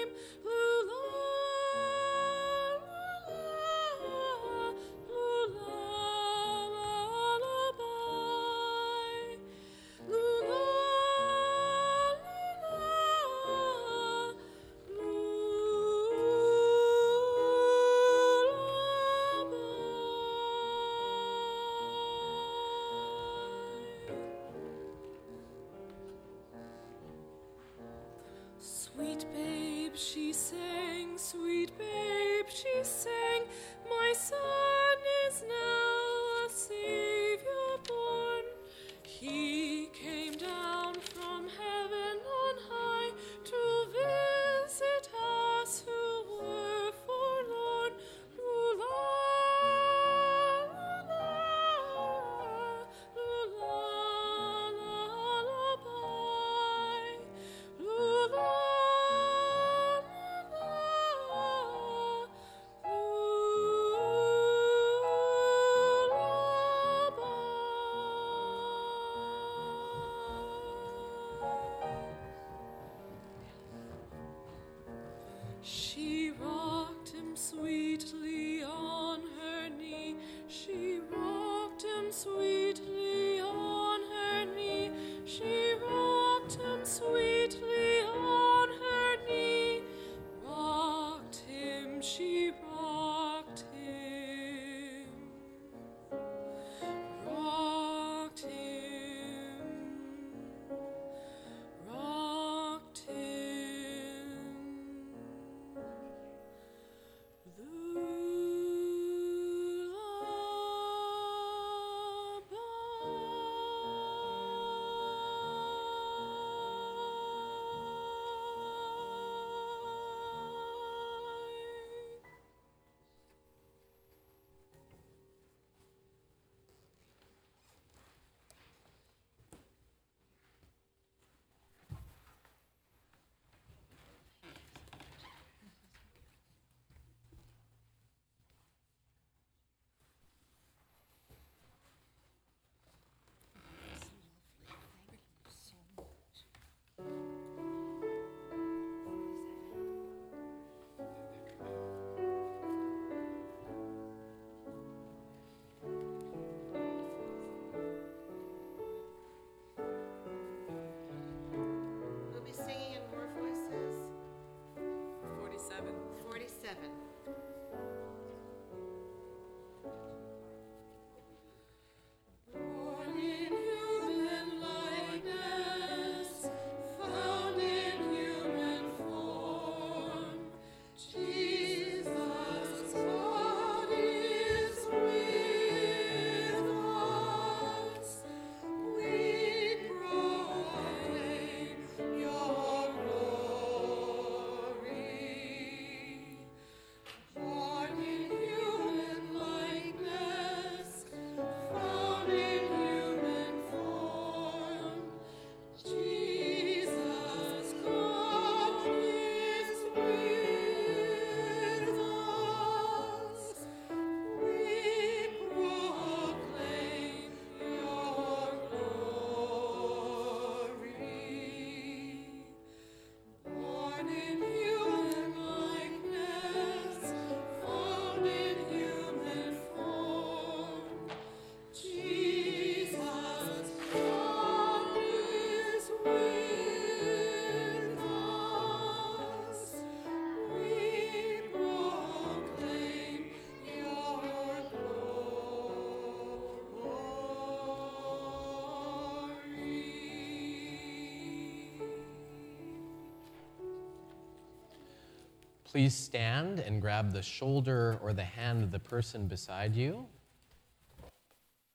Please 255.72 255.96
stand 255.96 256.60
and 256.60 256.82
grab 256.82 257.14
the 257.14 257.22
shoulder 257.22 257.98
or 258.02 258.12
the 258.12 258.26
hand 258.26 258.62
of 258.62 258.72
the 258.72 258.80
person 258.80 259.26
beside 259.28 259.74
you, 259.74 260.06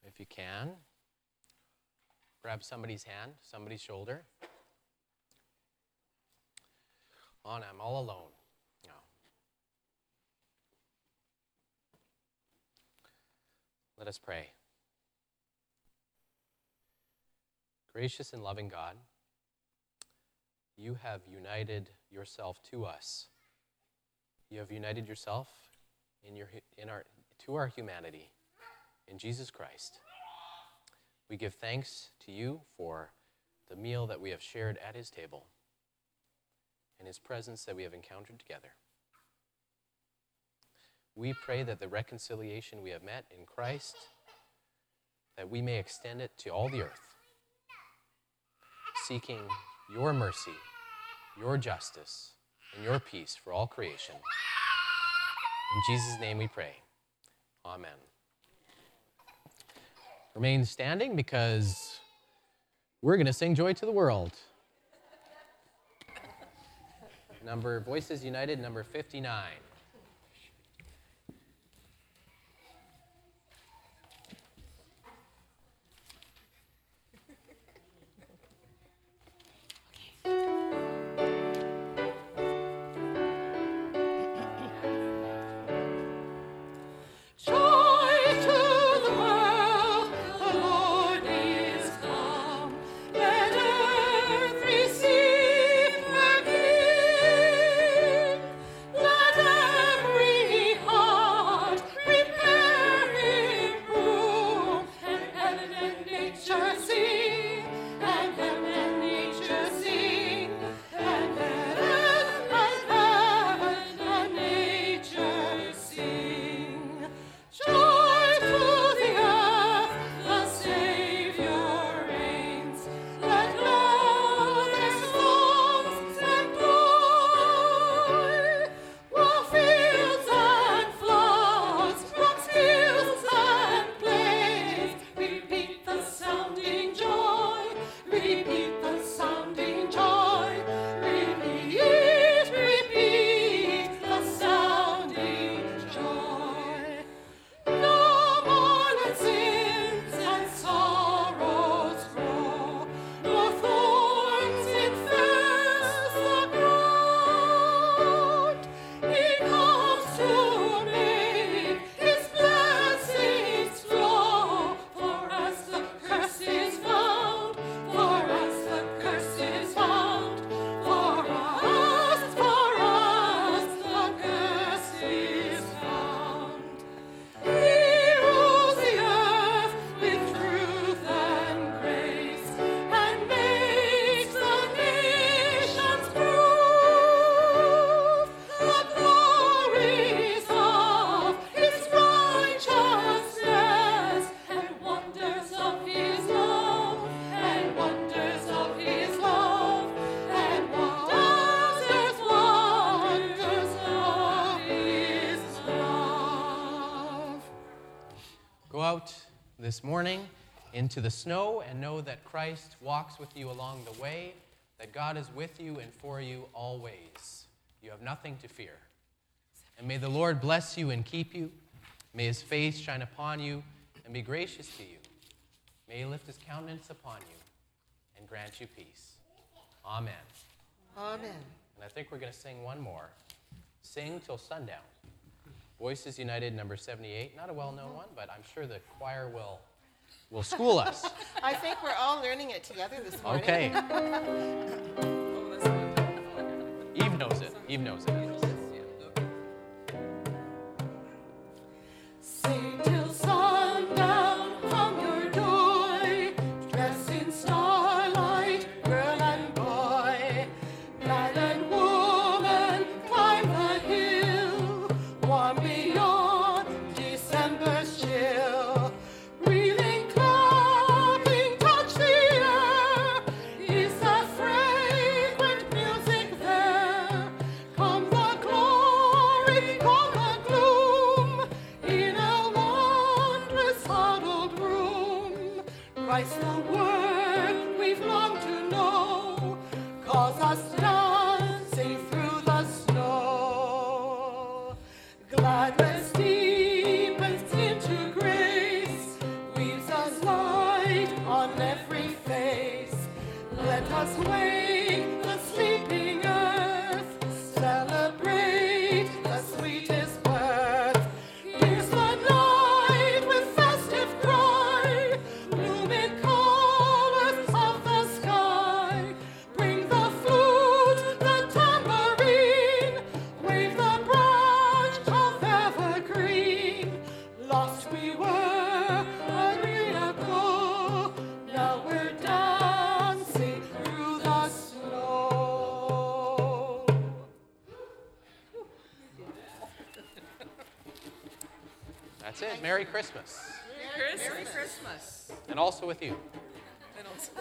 if 0.05 0.21
you 0.21 0.27
can. 0.27 0.73
Grab 2.43 2.63
somebody's 2.63 3.05
hand, 3.05 3.33
somebody's 3.41 3.81
shoulder. 3.81 4.25
On, 7.43 7.63
I'm 7.63 7.81
all 7.81 8.05
alone. 8.05 8.29
No. 8.85 8.93
Let 13.99 14.09
us 14.09 14.19
pray. 14.19 14.51
Gracious 17.95 18.35
and 18.35 18.43
loving 18.43 18.69
God, 18.69 18.97
you 20.77 20.99
have 21.03 21.23
united 21.27 21.89
yourself 22.11 22.63
to 22.71 22.85
us. 22.85 23.29
You 24.51 24.61
have 24.61 24.71
united 24.71 25.09
yourself 25.09 25.49
in 26.23 26.37
your, 26.37 26.49
in 26.79 26.89
our, 26.89 27.05
to 27.45 27.55
our 27.57 27.67
humanity 27.67 28.31
in 29.09 29.19
Jesus 29.19 29.51
Christ. 29.51 29.99
We 31.29 31.37
give 31.37 31.55
thanks 31.55 32.11
to 32.25 32.33
you 32.33 32.61
for 32.77 33.11
the 33.69 33.77
meal 33.77 34.07
that 34.07 34.21
we 34.21 34.31
have 34.31 34.43
shared 34.43 34.79
at 34.87 34.95
his 34.95 35.11
table 35.11 35.47
and 36.99 37.07
his 37.07 37.19
presence 37.19 37.65
that 37.65 37.77
we 37.77 37.83
have 37.83 37.95
encountered 37.95 38.39
together. 38.39 38.75
We 41.17 41.33
pray 41.33 41.63
that 41.63 41.81
the 41.81 41.89
reconciliation 41.89 42.83
we 42.83 42.91
have 42.91 43.03
met 43.03 43.25
in 43.37 43.47
Christ, 43.47 43.97
that 45.37 45.51
we 45.51 45.63
may 45.63 45.79
extend 45.79 46.21
it 46.21 46.33
to 46.39 46.51
all 46.51 46.69
the 46.69 46.83
earth, 46.83 47.01
seeking 49.09 49.41
your 49.93 50.13
mercy, 50.13 50.55
your 51.39 51.59
justice, 51.59 52.33
and 52.77 52.85
your 52.85 53.01
peace 53.01 53.37
for 53.43 53.53
all 53.53 53.67
creation. 53.67 54.15
In 54.15 55.95
Jesus' 55.95 56.21
name 56.21 56.39
we 56.39 56.49
pray. 56.49 56.77
Amen. 57.65 57.91
Remain 60.35 60.65
standing 60.65 61.17
because 61.17 61.99
we're 63.03 63.17
going 63.17 63.27
to 63.27 63.33
sing 63.33 63.55
Joy 63.55 63.73
to 63.73 63.87
the 63.87 63.93
World. 63.93 64.33
Number 67.45 67.81
Voices 67.81 68.25
United, 68.25 68.61
number 68.61 68.83
59. 68.83 69.33
This 209.77 209.85
morning 209.85 210.27
into 210.73 211.03
the 211.03 211.11
snow 211.11 211.63
and 211.69 211.79
know 211.79 212.01
that 212.01 212.25
Christ 212.25 212.77
walks 212.81 213.19
with 213.19 213.29
you 213.37 213.51
along 213.51 213.85
the 213.85 214.01
way, 214.01 214.33
that 214.79 214.91
God 214.91 215.19
is 215.19 215.29
with 215.37 215.61
you 215.61 215.81
and 215.81 215.93
for 215.93 216.19
you 216.19 216.47
always. 216.55 217.45
You 217.83 217.91
have 217.91 218.01
nothing 218.01 218.39
to 218.41 218.49
fear. 218.49 218.73
And 219.79 219.87
may 219.87 219.99
the 219.99 220.09
Lord 220.09 220.41
bless 220.41 220.79
you 220.79 220.89
and 220.89 221.05
keep 221.05 221.35
you. 221.35 221.51
May 222.15 222.25
his 222.25 222.41
face 222.41 222.79
shine 222.79 223.03
upon 223.03 223.39
you 223.39 223.63
and 224.07 224.15
be 224.15 224.23
gracious 224.23 224.75
to 224.79 224.83
you. 224.83 224.97
May 225.91 225.99
he 225.99 226.05
lift 226.07 226.27
his 226.27 226.39
countenance 226.49 226.89
upon 226.89 227.19
you 227.21 227.37
and 228.17 228.27
grant 228.27 228.59
you 228.59 228.69
peace. 228.69 229.17
Amen. 229.85 230.15
Amen. 230.97 231.21
And 231.75 231.85
I 231.85 231.89
think 231.89 232.09
we're 232.11 232.17
going 232.17 232.33
to 232.33 232.39
sing 232.39 232.63
one 232.63 232.81
more. 232.81 233.11
Sing 233.83 234.23
till 234.25 234.39
sundown. 234.39 234.79
Voices 235.79 236.19
United 236.19 236.55
number 236.55 236.77
78. 236.77 237.37
Not 237.37 237.51
a 237.51 237.53
well 237.53 237.73
known 237.73 237.95
one, 237.95 238.07
but 238.15 238.31
I'm 238.31 238.43
sure 238.55 238.67
the 238.67 238.81
choir 238.99 239.29
will, 239.29 239.61
will 240.31 240.43
school 240.43 240.79
us. 240.79 241.05
I 241.43 241.53
think 241.53 241.83
we're 241.83 241.95
all 241.99 242.23
learning 242.23 242.51
it 242.51 242.65
together 242.65 242.97
this 243.05 243.23
morning. 243.23 243.43
Okay. 243.43 243.67
Eve 246.95 247.19
knows 247.19 247.41
it. 247.43 247.55
Eve 247.69 247.81
knows 247.81 248.05
it. 248.07 248.36
That's 342.39 342.57
it. 342.59 342.63
Merry 342.63 342.85
Christmas. 342.85 343.41
Merry 343.97 344.11
Christmas. 344.11 344.29
Merry 344.29 344.45
Christmas. 344.45 345.33
And 345.49 345.59
also 345.59 345.87
with 345.87 346.03
you. 346.03 346.19
And 346.99 347.07
also. 347.09 347.33